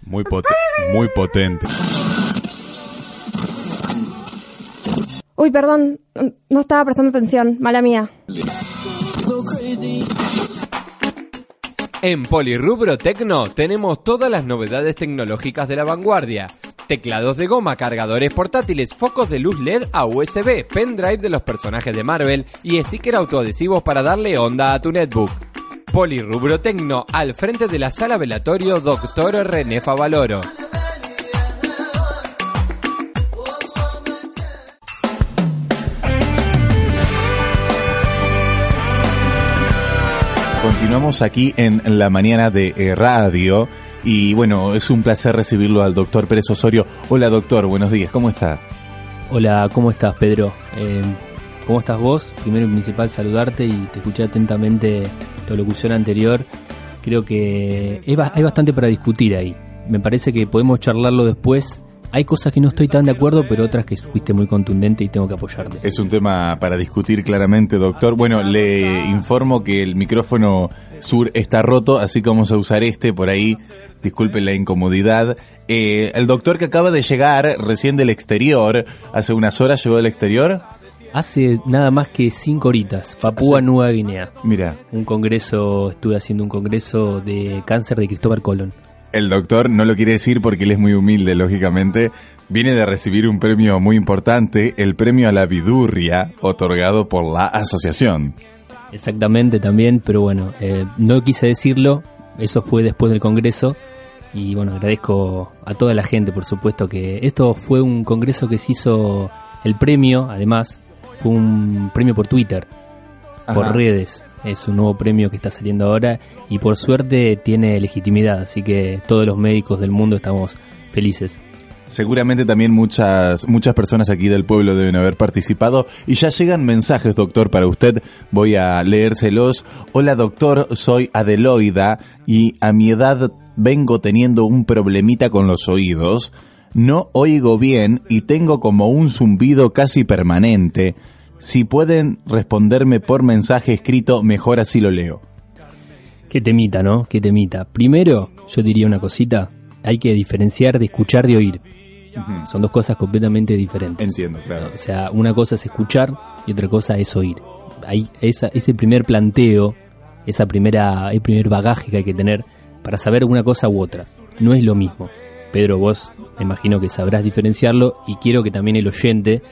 [0.07, 0.49] Muy, pote-
[0.93, 1.67] muy potente.
[5.37, 6.01] Uy, perdón,
[6.49, 8.11] no estaba prestando atención, mala mía.
[12.03, 16.49] En Polirrubro Tecno tenemos todas las novedades tecnológicas de la vanguardia.
[16.87, 21.95] Teclados de goma, cargadores portátiles, focos de luz LED a USB, pendrive de los personajes
[21.95, 25.31] de Marvel y sticker autoadhesivos para darle onda a tu netbook.
[25.93, 29.47] Polirrubro Tecno al frente de la sala velatorio Dr.
[29.47, 30.41] René Favaloro.
[40.67, 43.69] Continuamos aquí en la mañana de eh, radio
[44.03, 46.85] y bueno, es un placer recibirlo al doctor Pérez Osorio.
[47.09, 48.59] Hola doctor, buenos días, ¿cómo está?
[49.31, 50.53] Hola, ¿cómo estás, Pedro?
[50.77, 51.03] Eh,
[51.69, 52.35] ¿Cómo estás vos?
[52.43, 55.05] Primero y principal, saludarte y te escuché atentamente
[55.47, 56.41] tu locución anterior.
[57.01, 59.55] Creo que hay ba- hay bastante para discutir ahí.
[59.89, 61.81] Me parece que podemos charlarlo después.
[62.13, 65.09] Hay cosas que no estoy tan de acuerdo, pero otras que fuiste muy contundente y
[65.09, 65.87] tengo que apoyarte.
[65.87, 68.17] Es un tema para discutir claramente, doctor.
[68.17, 73.13] Bueno, le informo que el micrófono sur está roto, así que vamos a usar este
[73.13, 73.57] por ahí.
[74.03, 75.37] Disculpen la incomodidad.
[75.69, 80.07] Eh, el doctor que acaba de llegar recién del exterior, hace unas horas llegó del
[80.07, 80.63] exterior.
[81.13, 84.33] Hace nada más que cinco horitas, Papúa Nueva Guinea.
[84.45, 84.77] Mira.
[84.93, 88.73] Un congreso, estuve haciendo un congreso de cáncer de Cristóbal Colón.
[89.17, 92.11] El doctor no lo quiere decir porque él es muy humilde, lógicamente.
[92.51, 97.47] Viene de recibir un premio muy importante, el premio a la vidurria, otorgado por la
[97.47, 98.35] asociación.
[98.93, 102.03] Exactamente también, pero bueno, eh, no quise decirlo,
[102.39, 103.75] eso fue después del Congreso
[104.35, 108.59] y bueno, agradezco a toda la gente, por supuesto, que esto fue un Congreso que
[108.59, 109.31] se hizo
[109.65, 110.79] el premio, además,
[111.23, 112.67] fue un premio por Twitter,
[113.47, 116.19] por redes, es un nuevo premio que está saliendo ahora
[116.49, 120.57] y por suerte tiene legitimidad, así que todos los médicos del mundo estamos
[120.93, 121.41] felices.
[121.89, 127.15] Seguramente también muchas, muchas personas aquí del pueblo deben haber participado y ya llegan mensajes,
[127.15, 128.03] doctor, para usted.
[128.33, 129.65] Voy a leérselos.
[129.93, 136.33] Hola, doctor, soy Adeloida y a mi edad vengo teniendo un problemita con los oídos.
[136.75, 140.97] No oigo bien y tengo como un zumbido casi permanente.
[141.39, 145.21] Si pueden responderme por mensaje escrito, mejor así lo leo.
[146.29, 147.05] Qué temita, ¿no?
[147.05, 147.65] Qué temita.
[147.67, 149.51] Primero, yo diría una cosita,
[149.83, 151.61] hay que diferenciar de escuchar de oír.
[152.51, 154.07] Son dos cosas completamente diferentes.
[154.07, 154.71] Entiendo, claro.
[154.75, 156.15] O sea, una cosa es escuchar
[156.47, 157.37] y otra cosa es oír.
[157.87, 159.75] Ahí, esa, ese primer planteo,
[160.27, 162.45] esa primera, el primer bagaje que hay que tener
[162.83, 164.07] para saber una cosa u otra.
[164.41, 165.11] No es lo mismo.
[165.53, 169.43] Pedro, vos me imagino que sabrás diferenciarlo y quiero que también el oyente,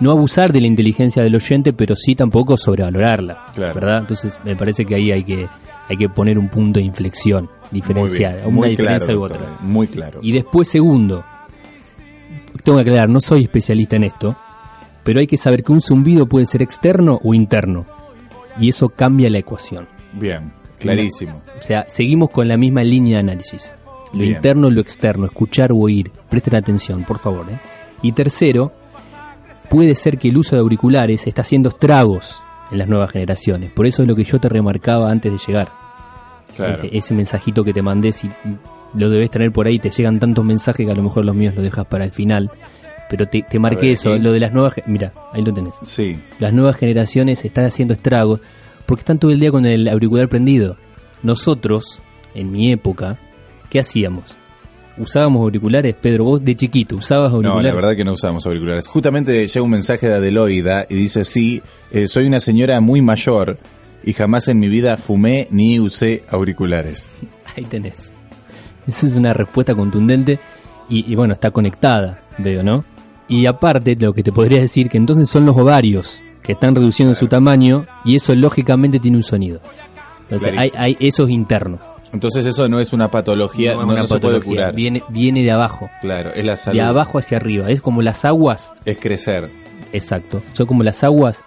[0.00, 3.44] no abusar de la inteligencia del oyente, pero sí tampoco sobrevalorarla.
[3.54, 3.74] Claro.
[3.74, 3.98] ¿Verdad?
[4.00, 5.46] Entonces me parece que ahí hay que,
[5.88, 9.56] hay que poner un punto de inflexión, diferenciar, una muy diferencia claro, u doctor, otra.
[9.60, 10.20] muy claro.
[10.22, 11.24] Y después, segundo,
[12.64, 14.36] tengo que aclarar, no soy especialista en esto,
[15.04, 17.86] pero hay que saber que un zumbido puede ser externo o interno.
[18.58, 19.86] Y eso cambia la ecuación.
[20.12, 21.34] Bien, clarísimo.
[21.58, 23.72] O sea, seguimos con la misma línea de análisis.
[24.12, 24.36] Lo Bien.
[24.36, 26.10] interno y lo externo, escuchar o oír.
[26.28, 27.46] Presten atención, por favor.
[27.48, 27.58] ¿eh?
[28.02, 28.72] Y tercero,
[29.70, 33.70] puede ser que el uso de auriculares está haciendo estragos en las nuevas generaciones.
[33.72, 35.68] Por eso es lo que yo te remarcaba antes de llegar.
[36.56, 36.74] Claro.
[36.74, 38.28] Ese, ese mensajito que te mandé, si
[38.94, 41.54] lo debes tener por ahí, te llegan tantos mensajes que a lo mejor los míos
[41.54, 42.50] los dejas para el final.
[43.08, 44.18] Pero te, te marqué ver, eso, ¿y?
[44.18, 44.74] lo de las nuevas...
[44.86, 45.74] Mira, ahí lo tenés.
[45.84, 46.18] Sí.
[46.40, 48.40] Las nuevas generaciones están haciendo estragos
[48.86, 50.76] porque están todo el día con el auricular prendido.
[51.22, 52.00] Nosotros,
[52.34, 53.18] en mi época,
[53.68, 54.34] ¿qué hacíamos?
[54.98, 55.94] ¿Usábamos auriculares?
[55.94, 57.68] Pedro, vos de chiquito, ¿usabas No, auriculares?
[57.68, 58.86] la verdad que no usamos auriculares.
[58.86, 63.56] Justamente llega un mensaje de Adeloida y dice, sí, eh, soy una señora muy mayor
[64.04, 67.08] y jamás en mi vida fumé ni usé auriculares.
[67.56, 68.12] Ahí tenés.
[68.86, 70.38] Esa es una respuesta contundente
[70.88, 72.84] y, y bueno, está conectada, veo, ¿no?
[73.28, 77.14] Y aparte, lo que te podría decir que entonces son los ovarios que están reduciendo
[77.14, 79.60] su tamaño y eso lógicamente tiene un sonido.
[80.28, 81.78] Entonces, hay, hay, eso es interno.
[82.12, 84.74] Entonces eso no es una patología, no, es una no se puede patología, curar.
[84.74, 85.88] Viene, viene de abajo.
[86.00, 86.76] Claro, es la salud.
[86.76, 87.70] De abajo hacia arriba.
[87.70, 88.74] Es como las aguas.
[88.84, 89.50] Es crecer.
[89.92, 90.42] Exacto.
[90.52, 91.44] Son como las aguas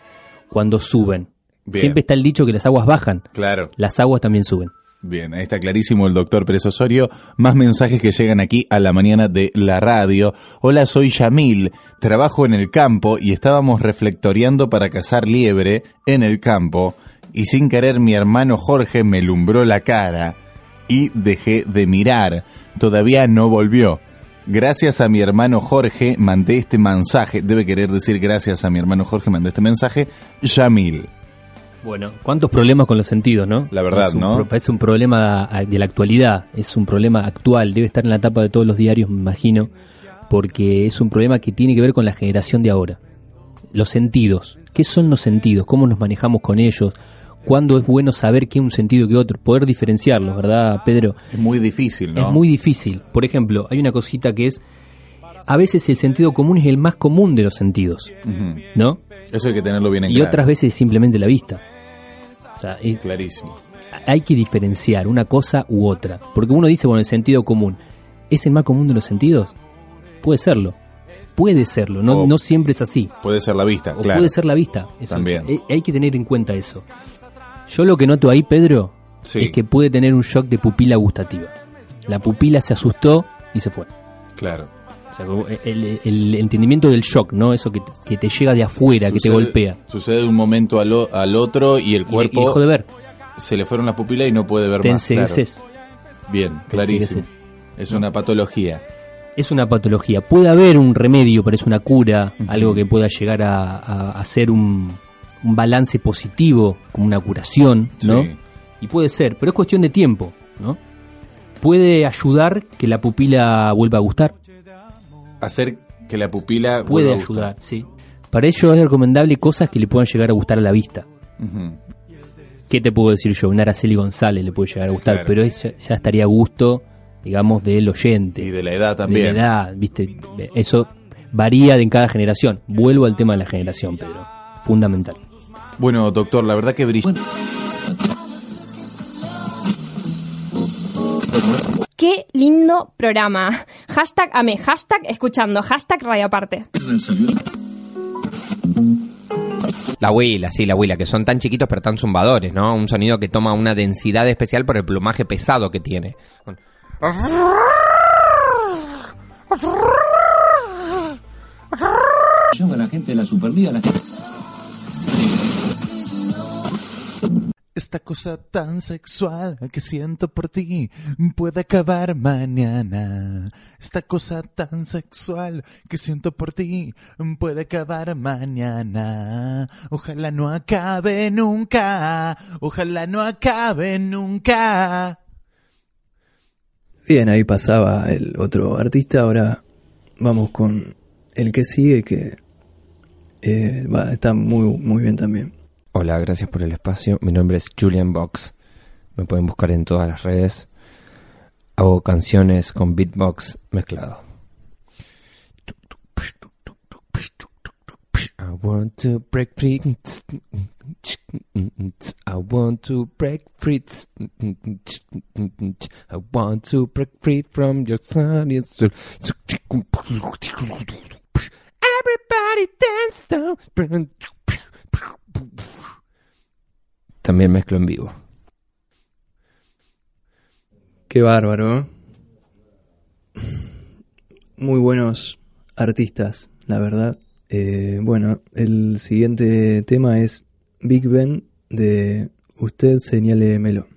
[0.49, 1.27] cuando suben.
[1.65, 1.81] Bien.
[1.81, 3.23] Siempre está el dicho que las aguas bajan.
[3.33, 3.69] Claro.
[3.77, 4.69] Las aguas también suben.
[5.05, 7.09] Bien, ahí está clarísimo el doctor Pérez Osorio.
[7.35, 10.33] Más mensajes que llegan aquí a la mañana de la radio.
[10.61, 11.73] Hola, soy Yamil.
[11.99, 16.95] Trabajo en el campo y estábamos reflectoreando para cazar liebre en el campo.
[17.33, 20.37] Y sin querer mi hermano Jorge me lumbró la cara
[20.87, 22.43] y dejé de mirar.
[22.79, 23.99] Todavía no volvió.
[24.45, 27.41] Gracias a mi hermano Jorge mandé este mensaje.
[27.41, 30.07] Debe querer decir gracias a mi hermano Jorge mandé este mensaje.
[30.41, 31.07] Yamil.
[31.83, 33.67] Bueno, ¿cuántos problemas con los sentidos, no?
[33.71, 34.47] La verdad, es un ¿no?
[34.51, 38.19] Es un problema ah, de la actualidad, es un problema actual, debe estar en la
[38.19, 39.69] tapa de todos los diarios, me imagino,
[40.29, 42.99] porque es un problema que tiene que ver con la generación de ahora.
[43.73, 44.59] Los sentidos.
[44.73, 45.65] ¿Qué son los sentidos?
[45.65, 46.93] ¿Cómo nos manejamos con ellos?
[47.45, 49.37] ¿Cuándo es bueno saber qué es un sentido que otro?
[49.41, 51.15] Poder diferenciarlos, ¿verdad, Pedro?
[51.31, 52.27] Es muy difícil, ¿no?
[52.27, 53.01] Es muy difícil.
[53.11, 54.61] Por ejemplo, hay una cosita que es,
[55.45, 58.11] a veces el sentido común es el más común de los sentidos.
[58.75, 58.99] ¿no?
[59.31, 60.29] Eso hay que tenerlo bien en Y claro.
[60.29, 61.59] otras veces es simplemente la vista.
[62.55, 63.57] O sea, es- Clarísimo.
[64.05, 66.19] hay que diferenciar una cosa u otra.
[66.33, 67.75] Porque uno dice, bueno, el sentido común.
[68.29, 69.53] ¿Es el más común de los sentidos?
[70.21, 70.73] Puede serlo.
[71.35, 72.01] Puede serlo.
[72.03, 73.09] No, O- no siempre es así.
[73.21, 74.19] Puede ser la vista, O claro.
[74.19, 74.87] puede ser la vista.
[74.99, 75.43] Eso También.
[75.47, 76.83] es- eh, hay que tener en cuenta eso.
[77.75, 78.91] Yo lo que noto ahí, Pedro,
[79.23, 79.39] Sí.
[79.45, 81.47] es que puede tener un shock de pupila gustativa.
[82.07, 83.85] La pupila se asustó y se fue.
[84.35, 84.67] Claro.
[85.11, 85.25] O sea,
[85.63, 87.53] el, el entendimiento del shock, ¿no?
[87.53, 89.77] Eso que, te- que te llega de afuera, que te golpea.
[89.85, 92.85] Sucede de un momento al, o- al otro y el cuerpo y dejó de ver.
[93.37, 95.05] se le fueron las pupilas y no puede ver Te más.
[95.07, 95.27] claro.
[96.31, 97.21] Bien, clarísimo.
[97.77, 98.81] Es una patología.
[99.35, 100.21] Es una patología.
[100.21, 104.51] Puede haber un remedio, pero es una cura, algo que pueda llegar a, a hacer
[104.51, 104.91] un,
[105.43, 108.23] un balance positivo, como una curación, ¿no?
[108.23, 108.29] Sí.
[108.81, 110.77] Y puede ser, pero es cuestión de tiempo, ¿no?
[111.61, 114.33] Puede ayudar que la pupila vuelva a gustar.
[115.41, 115.77] Hacer
[116.07, 117.35] que la pupila Puede vuelva a gustar.
[117.43, 117.85] ayudar, sí.
[118.29, 121.05] Para ello es recomendable cosas que le puedan llegar a gustar a la vista.
[121.39, 121.77] Ujú.
[122.69, 123.49] ¿Qué te puedo decir yo?
[123.49, 125.27] Una Araceli González le puede llegar a gustar, Claro.
[125.27, 126.81] pero ya, ya estaría a gusto,
[127.23, 128.41] digamos, del oyente.
[128.43, 129.35] Y de la edad de también.
[129.35, 130.17] la edad, ¿viste?
[130.55, 130.87] Eso
[131.31, 132.61] varía de en cada generación.
[132.67, 134.25] Vuelvo al tema de la generación, Pedro.
[134.63, 135.15] Fundamental.
[135.77, 137.13] Bueno, doctor, la verdad que brilla.
[141.95, 143.49] Qué lindo programa.
[143.89, 146.65] Hashtag ame, hashtag escuchando, hashtag radio aparte.
[149.99, 152.75] La huila, sí, la huila, que son tan chiquitos pero tan zumbadores, ¿no?
[152.75, 156.17] Un sonido que toma una densidad especial por el plumaje pesado que tiene.
[156.43, 156.57] Con
[162.77, 163.99] la gente de la Superliga, la gente...
[167.75, 170.91] Esta cosa tan sexual que siento por ti
[171.35, 173.51] puede acabar mañana.
[173.79, 176.93] Esta cosa tan sexual que siento por ti
[177.39, 179.67] puede acabar mañana.
[179.89, 182.37] Ojalá no acabe nunca.
[182.59, 185.19] Ojalá no acabe nunca.
[187.07, 189.63] Bien, ahí pasaba el otro artista, ahora
[190.19, 190.95] vamos con
[191.33, 192.37] el que sigue, que
[193.41, 195.62] eh, va, está muy, muy bien también.
[195.95, 197.19] Hola, gracias por el espacio.
[197.21, 198.55] Mi nombre es Julian Box.
[199.15, 200.67] Me pueden buscar en todas las redes.
[201.75, 204.19] Hago canciones con beatbox mezclado.
[208.39, 209.81] I want to break free.
[212.25, 213.83] I want to break free.
[216.09, 218.51] I want to break free from your sun.
[222.01, 223.57] Everybody dance down.
[227.21, 228.13] También mezclo en vivo.
[231.07, 231.87] Qué bárbaro.
[234.57, 235.39] Muy buenos
[235.75, 237.19] artistas, la verdad.
[237.49, 240.45] Eh, bueno, el siguiente tema es
[240.81, 243.87] Big Ben de Usted Señale Melo.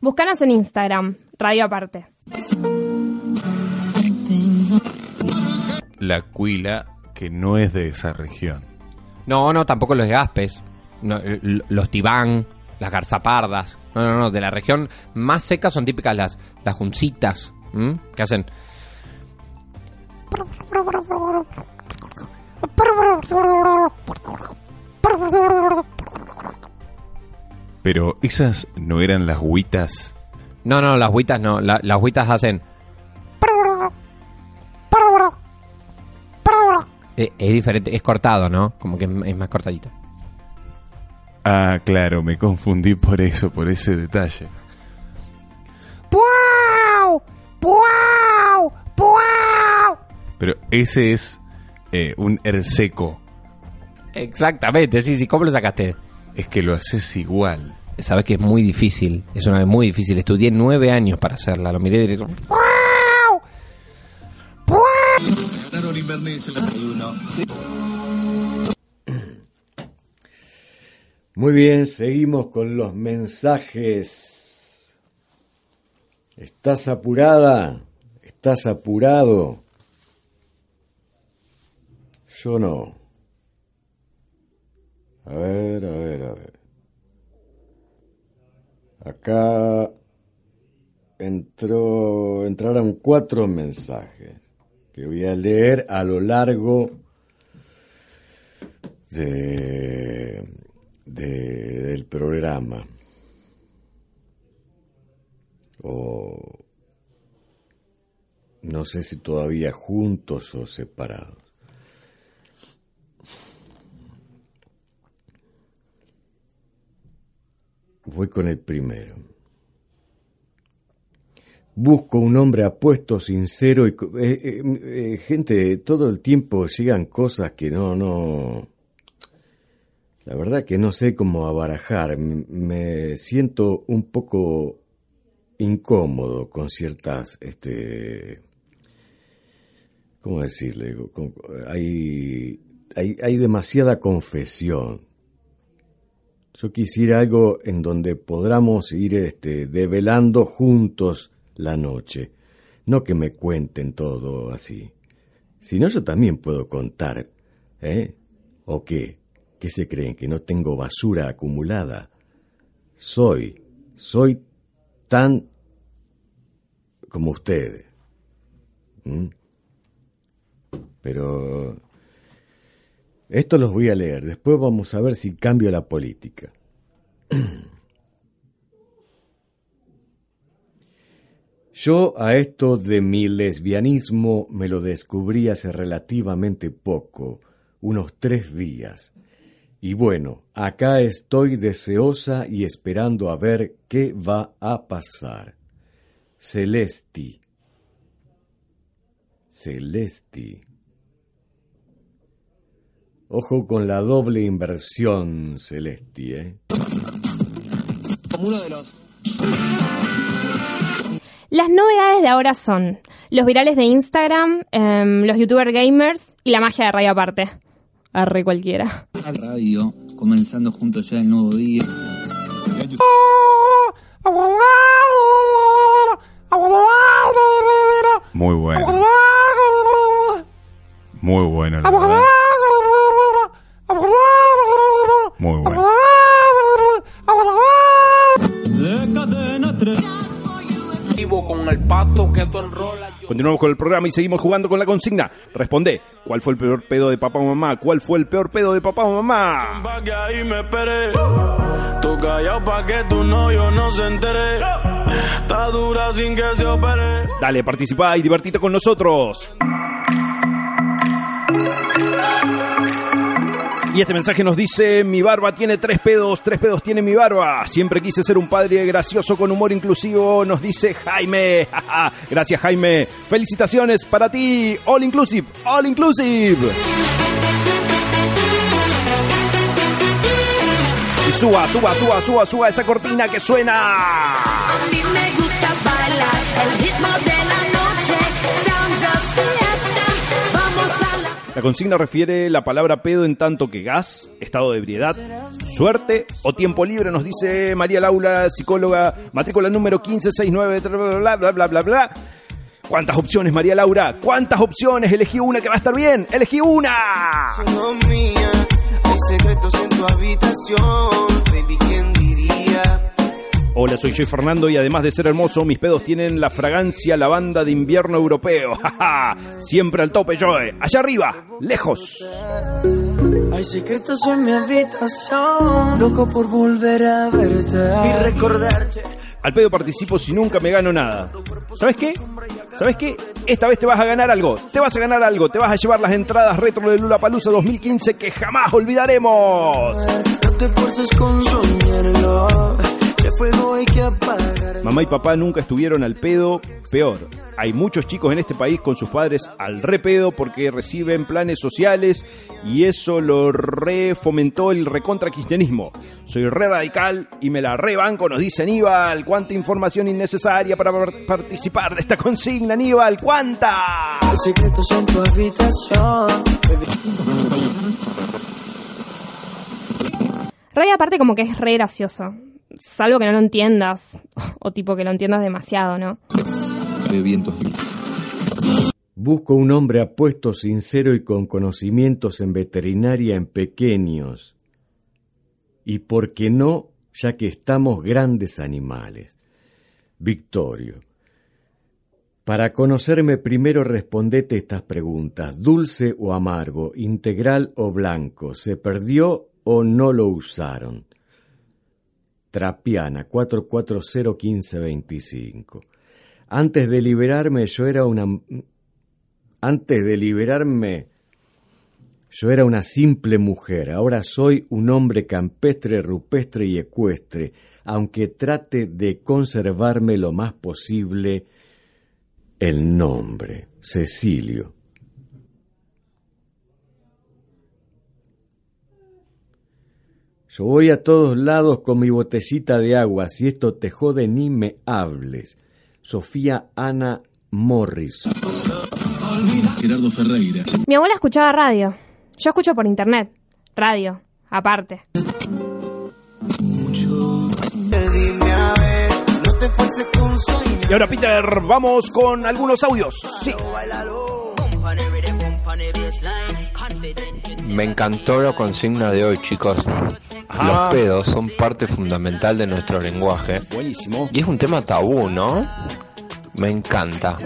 [0.00, 2.06] Búscanos en Instagram, Radio Aparte.
[5.98, 8.64] La cuila que no es de esa región.
[9.26, 10.62] No, no, tampoco los gaspes.
[11.02, 12.46] No, l- los tibán,
[12.78, 13.78] las garzapardas.
[13.94, 14.30] No, no, no.
[14.30, 17.52] De la región más seca son típicas las, las juncitas.
[17.72, 17.98] ¿m?
[18.14, 18.44] Que hacen.
[27.84, 30.14] Pero esas no eran las huitas.
[30.64, 31.60] No, no, las huitas no.
[31.60, 32.60] La- las huitas hacen.
[37.16, 38.72] Eh, es diferente, es cortado, ¿no?
[38.78, 39.88] Como que es, es más cortadito.
[41.44, 44.48] Ah, claro, me confundí por eso, por ese detalle.
[46.10, 47.22] ¡Puau!
[47.60, 48.72] ¡Puau!
[48.96, 49.98] ¡Puau!
[50.38, 51.40] Pero ese es
[51.92, 53.20] eh, un erseco.
[54.14, 55.26] Exactamente, sí, sí.
[55.26, 55.94] ¿Cómo lo sacaste?
[56.34, 57.76] Es que lo haces igual.
[57.98, 59.24] Sabes que es muy difícil.
[59.34, 60.18] Es una vez muy difícil.
[60.18, 61.72] Estudié nueve años para hacerla.
[61.72, 62.26] Lo miré directo.
[71.36, 74.96] Muy bien, seguimos con los mensajes.
[76.36, 77.80] ¿Estás apurada?
[78.22, 79.62] ¿Estás apurado?
[82.42, 83.03] Yo no.
[85.26, 86.52] A ver, a ver, a ver.
[89.00, 89.90] Acá
[91.18, 94.34] entró, entraron cuatro mensajes
[94.92, 96.88] que voy a leer a lo largo
[99.10, 100.44] de,
[101.04, 102.86] de- del programa.
[105.82, 106.58] O
[108.62, 111.43] no sé si todavía juntos o separados.
[118.28, 119.14] Con el primero.
[121.76, 123.90] Busco un hombre apuesto, sincero y...
[123.90, 128.68] eh, eh, eh, gente, todo el tiempo llegan cosas que no, no...
[130.24, 132.16] La verdad que no sé cómo abarajar.
[132.16, 134.78] Me siento un poco
[135.58, 138.40] incómodo con ciertas, este...
[140.20, 140.96] ¿Cómo decirle?
[141.66, 142.60] Hay,
[142.96, 145.02] hay, hay demasiada confesión.
[146.56, 152.30] Yo quisiera algo en donde podamos ir este, develando juntos la noche.
[152.86, 154.92] No que me cuenten todo así.
[155.60, 157.28] Si no, yo también puedo contar.
[157.80, 158.14] ¿Eh?
[158.66, 159.18] ¿O qué?
[159.58, 160.14] ¿Qué se creen?
[160.14, 162.08] ¿Que no tengo basura acumulada?
[162.94, 163.60] Soy,
[163.96, 164.40] soy
[165.08, 165.48] tan
[167.08, 167.84] como ustedes.
[171.02, 171.76] Pero
[173.28, 174.24] esto los voy a leer.
[174.24, 176.52] Después vamos a ver si cambio la política.
[181.74, 187.40] Yo a esto de mi lesbianismo me lo descubrí hace relativamente poco,
[187.80, 189.12] unos tres días.
[189.80, 195.56] Y bueno, acá estoy deseosa y esperando a ver qué va a pasar.
[196.38, 197.40] Celesti.
[199.48, 200.73] Celesti.
[203.36, 206.56] Ojo con la doble inversión, Celesti, ¿eh?
[208.30, 209.02] Como uno de los.
[211.50, 216.60] Las novedades de ahora son los virales de Instagram, em, los youtuber gamers y la
[216.60, 217.50] magia de radio aparte.
[218.12, 219.08] Arre cualquiera.
[219.24, 221.82] Radio, comenzando juntos ya el nuevo día.
[228.32, 228.86] Muy bueno.
[231.20, 232.20] Muy bueno, la verdad.
[241.46, 243.12] Con el pato que tú enrolas.
[243.26, 245.30] Continuamos con el programa y seguimos jugando con la consigna.
[245.54, 247.76] Responde, ¿cuál fue el peor pedo de papá o mamá?
[247.76, 249.80] ¿Cuál fue el peor pedo de papá o mamá?
[249.82, 251.12] Pa' que ahí me esperé.
[252.00, 254.58] Tú callado pa' que tu novio no se entere.
[255.38, 257.28] Está dura sin que se opere.
[257.40, 259.48] Dale, participa y divertite con nosotros.
[263.94, 267.64] Y este mensaje nos dice, mi barba tiene tres pedos, tres pedos tiene mi barba.
[267.68, 271.68] Siempre quise ser un padre gracioso con humor inclusivo, nos dice Jaime.
[272.30, 273.06] Gracias Jaime.
[273.06, 274.76] Felicitaciones para ti.
[274.86, 276.58] All inclusive, all inclusive.
[281.28, 283.74] Y suba, suba, suba, suba, suba esa cortina que suena.
[283.74, 287.43] A mí me gusta bailar el ritmo de
[291.54, 295.16] La consigna refiere la palabra pedo en tanto que gas, estado de ebriedad,
[295.76, 300.80] suerte o tiempo libre, nos dice María Laura, psicóloga, matrícula número 1569,
[301.20, 302.10] bla, bla, bla, bla, bla.
[302.88, 304.18] ¿Cuántas opciones, María Laura?
[304.20, 305.12] ¿Cuántas opciones?
[305.12, 306.26] Elegí una que va a estar bien.
[306.32, 306.92] ¡Elegí una!
[307.56, 308.50] Son mía,
[309.04, 311.34] hay secretos en tu habitación.
[313.76, 317.64] Hola, soy Joy Fernando y además de ser hermoso, mis pedos tienen la fragancia lavanda
[317.64, 318.74] de invierno europeo.
[318.82, 320.70] ¡Ja, Siempre al tope, Joy.
[320.80, 322.24] Allá arriba, lejos.
[323.52, 329.02] Hay secretos en mi habitación, loco por volver a verte y recordarte.
[329.42, 331.32] Al pedo participo si nunca me gano nada.
[331.74, 332.14] ¿Sabes qué?
[332.78, 333.16] ¿Sabes qué?
[333.44, 334.56] Esta vez te vas a ganar algo.
[334.72, 335.48] Te vas a ganar algo.
[335.48, 339.96] Te vas a llevar las entradas retro de Lula Palusa 2015 que jamás olvidaremos.
[339.96, 340.70] No te
[341.18, 342.76] con soñarlo,
[343.38, 344.82] fuego hay que apagar.
[344.84, 346.60] Mamá y papá nunca estuvieron al pedo,
[346.90, 347.18] peor.
[347.56, 351.58] Hay muchos chicos en este país con sus padres al re pedo porque reciben planes
[351.60, 352.26] sociales
[352.64, 355.92] y eso lo re fomentó el recontra kirchnerismo.
[356.24, 359.24] Soy re radical y me la rebanco, nos dice Aníbal.
[359.24, 363.18] ¿Cuánta información innecesaria para par- participar de esta consigna, Aníbal?
[363.20, 364.18] ¿Cuánta?
[364.44, 366.44] Secretos en tu habitación.
[370.74, 372.34] Ray aparte como que es re gracioso.
[372.80, 374.20] Salvo que no lo entiendas.
[374.60, 376.18] O tipo que lo entiendas demasiado, ¿no?
[377.10, 377.54] De vientos.
[379.14, 384.56] Busco un hombre apuesto, sincero y con conocimientos en veterinaria en pequeños.
[385.84, 389.36] Y por qué no, ya que estamos grandes animales.
[390.18, 391.00] Victorio.
[392.44, 395.58] Para conocerme primero respondete estas preguntas.
[395.58, 396.92] ¿Dulce o amargo?
[396.94, 398.54] ¿Integral o blanco?
[398.54, 401.06] ¿Se perdió o no lo usaron?
[402.54, 405.84] Trapiana 4401525.
[406.46, 408.26] Antes de liberarme yo era una
[409.60, 411.08] antes de liberarme
[412.30, 417.52] yo era una simple mujer, ahora soy un hombre campestre, rupestre y ecuestre,
[417.82, 421.46] aunque trate de conservarme lo más posible
[422.60, 424.73] el nombre, Cecilio.
[430.56, 434.50] Yo voy a todos lados con mi botellita de agua, si esto te jode ni
[434.50, 435.58] me hables.
[436.00, 438.22] Sofía Ana Morris.
[439.80, 440.62] Gerardo Ferreira.
[440.86, 441.96] Mi abuela escuchaba radio.
[442.38, 443.32] Yo escucho por internet.
[443.74, 444.20] Radio.
[444.48, 445.00] Aparte.
[450.88, 453.12] Y ahora, Peter, vamos con algunos audios.
[453.42, 453.50] Sí.
[457.74, 459.84] Me encantó la consigna de hoy, chicos.
[460.48, 460.62] Ajá.
[460.62, 463.60] Los pedos son parte fundamental de nuestro lenguaje.
[463.72, 464.28] Buenísimo.
[464.32, 465.66] Y es un tema tabú, ¿no?
[466.52, 467.36] Me encanta.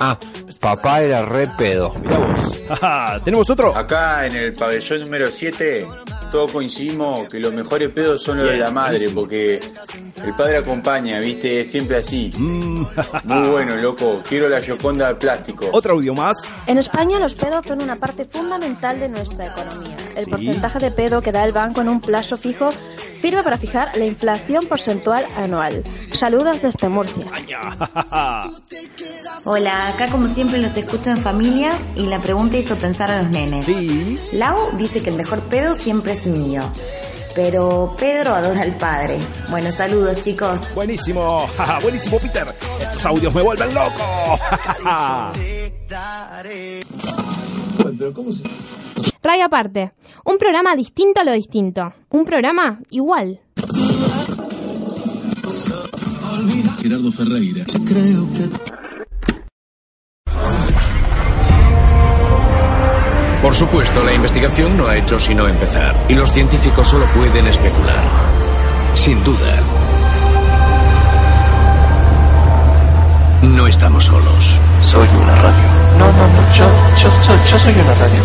[0.00, 0.18] Ah,
[0.60, 1.92] papá era re pedo.
[3.24, 3.76] ¿Tenemos otro?
[3.76, 5.86] Acá en el pabellón número 7
[6.30, 9.20] todos coincidimos que los mejores pedos son los de la madre buenísimo.
[9.20, 9.60] porque
[10.24, 12.30] el padre acompaña, viste, siempre así.
[12.36, 12.86] Mm.
[13.24, 14.20] Muy bueno, loco.
[14.28, 15.66] Quiero la Yoconda de plástico.
[15.72, 16.36] Otro audio más.
[16.66, 19.96] En España los pedos son una parte fundamental de nuestra economía.
[20.16, 20.30] El Sí.
[20.30, 22.70] porcentaje de pedo que da el banco en un plazo fijo
[23.20, 25.82] sirve para fijar la inflación porcentual anual.
[26.14, 27.26] Saludos desde Murcia.
[29.44, 33.30] Hola, acá como siempre los escucho en familia y la pregunta hizo pensar a los
[33.30, 33.66] nenes.
[34.32, 36.62] Lau dice que el mejor pedo siempre es mío.
[37.34, 39.18] Pero Pedro adora al padre.
[39.48, 40.62] Bueno, saludos chicos.
[40.74, 41.48] Buenísimo,
[41.82, 42.54] buenísimo Peter.
[42.80, 44.38] Estos audios me vuelven loco.
[47.98, 48.42] Pero ¿cómo se...?
[49.22, 49.92] Radio aparte.
[50.24, 51.92] Un programa distinto a lo distinto.
[52.10, 53.40] Un programa igual.
[56.80, 57.64] Gerardo Ferreira.
[57.86, 58.79] Creo que
[63.42, 68.02] Por supuesto, la investigación no ha hecho sino empezar, y los científicos solo pueden especular.
[68.94, 69.54] Sin duda.
[73.42, 74.60] No estamos solos.
[74.80, 75.64] soy una radio.
[75.98, 76.64] No, no, no, yo,
[77.02, 78.22] yo, soy- yo soy una radio.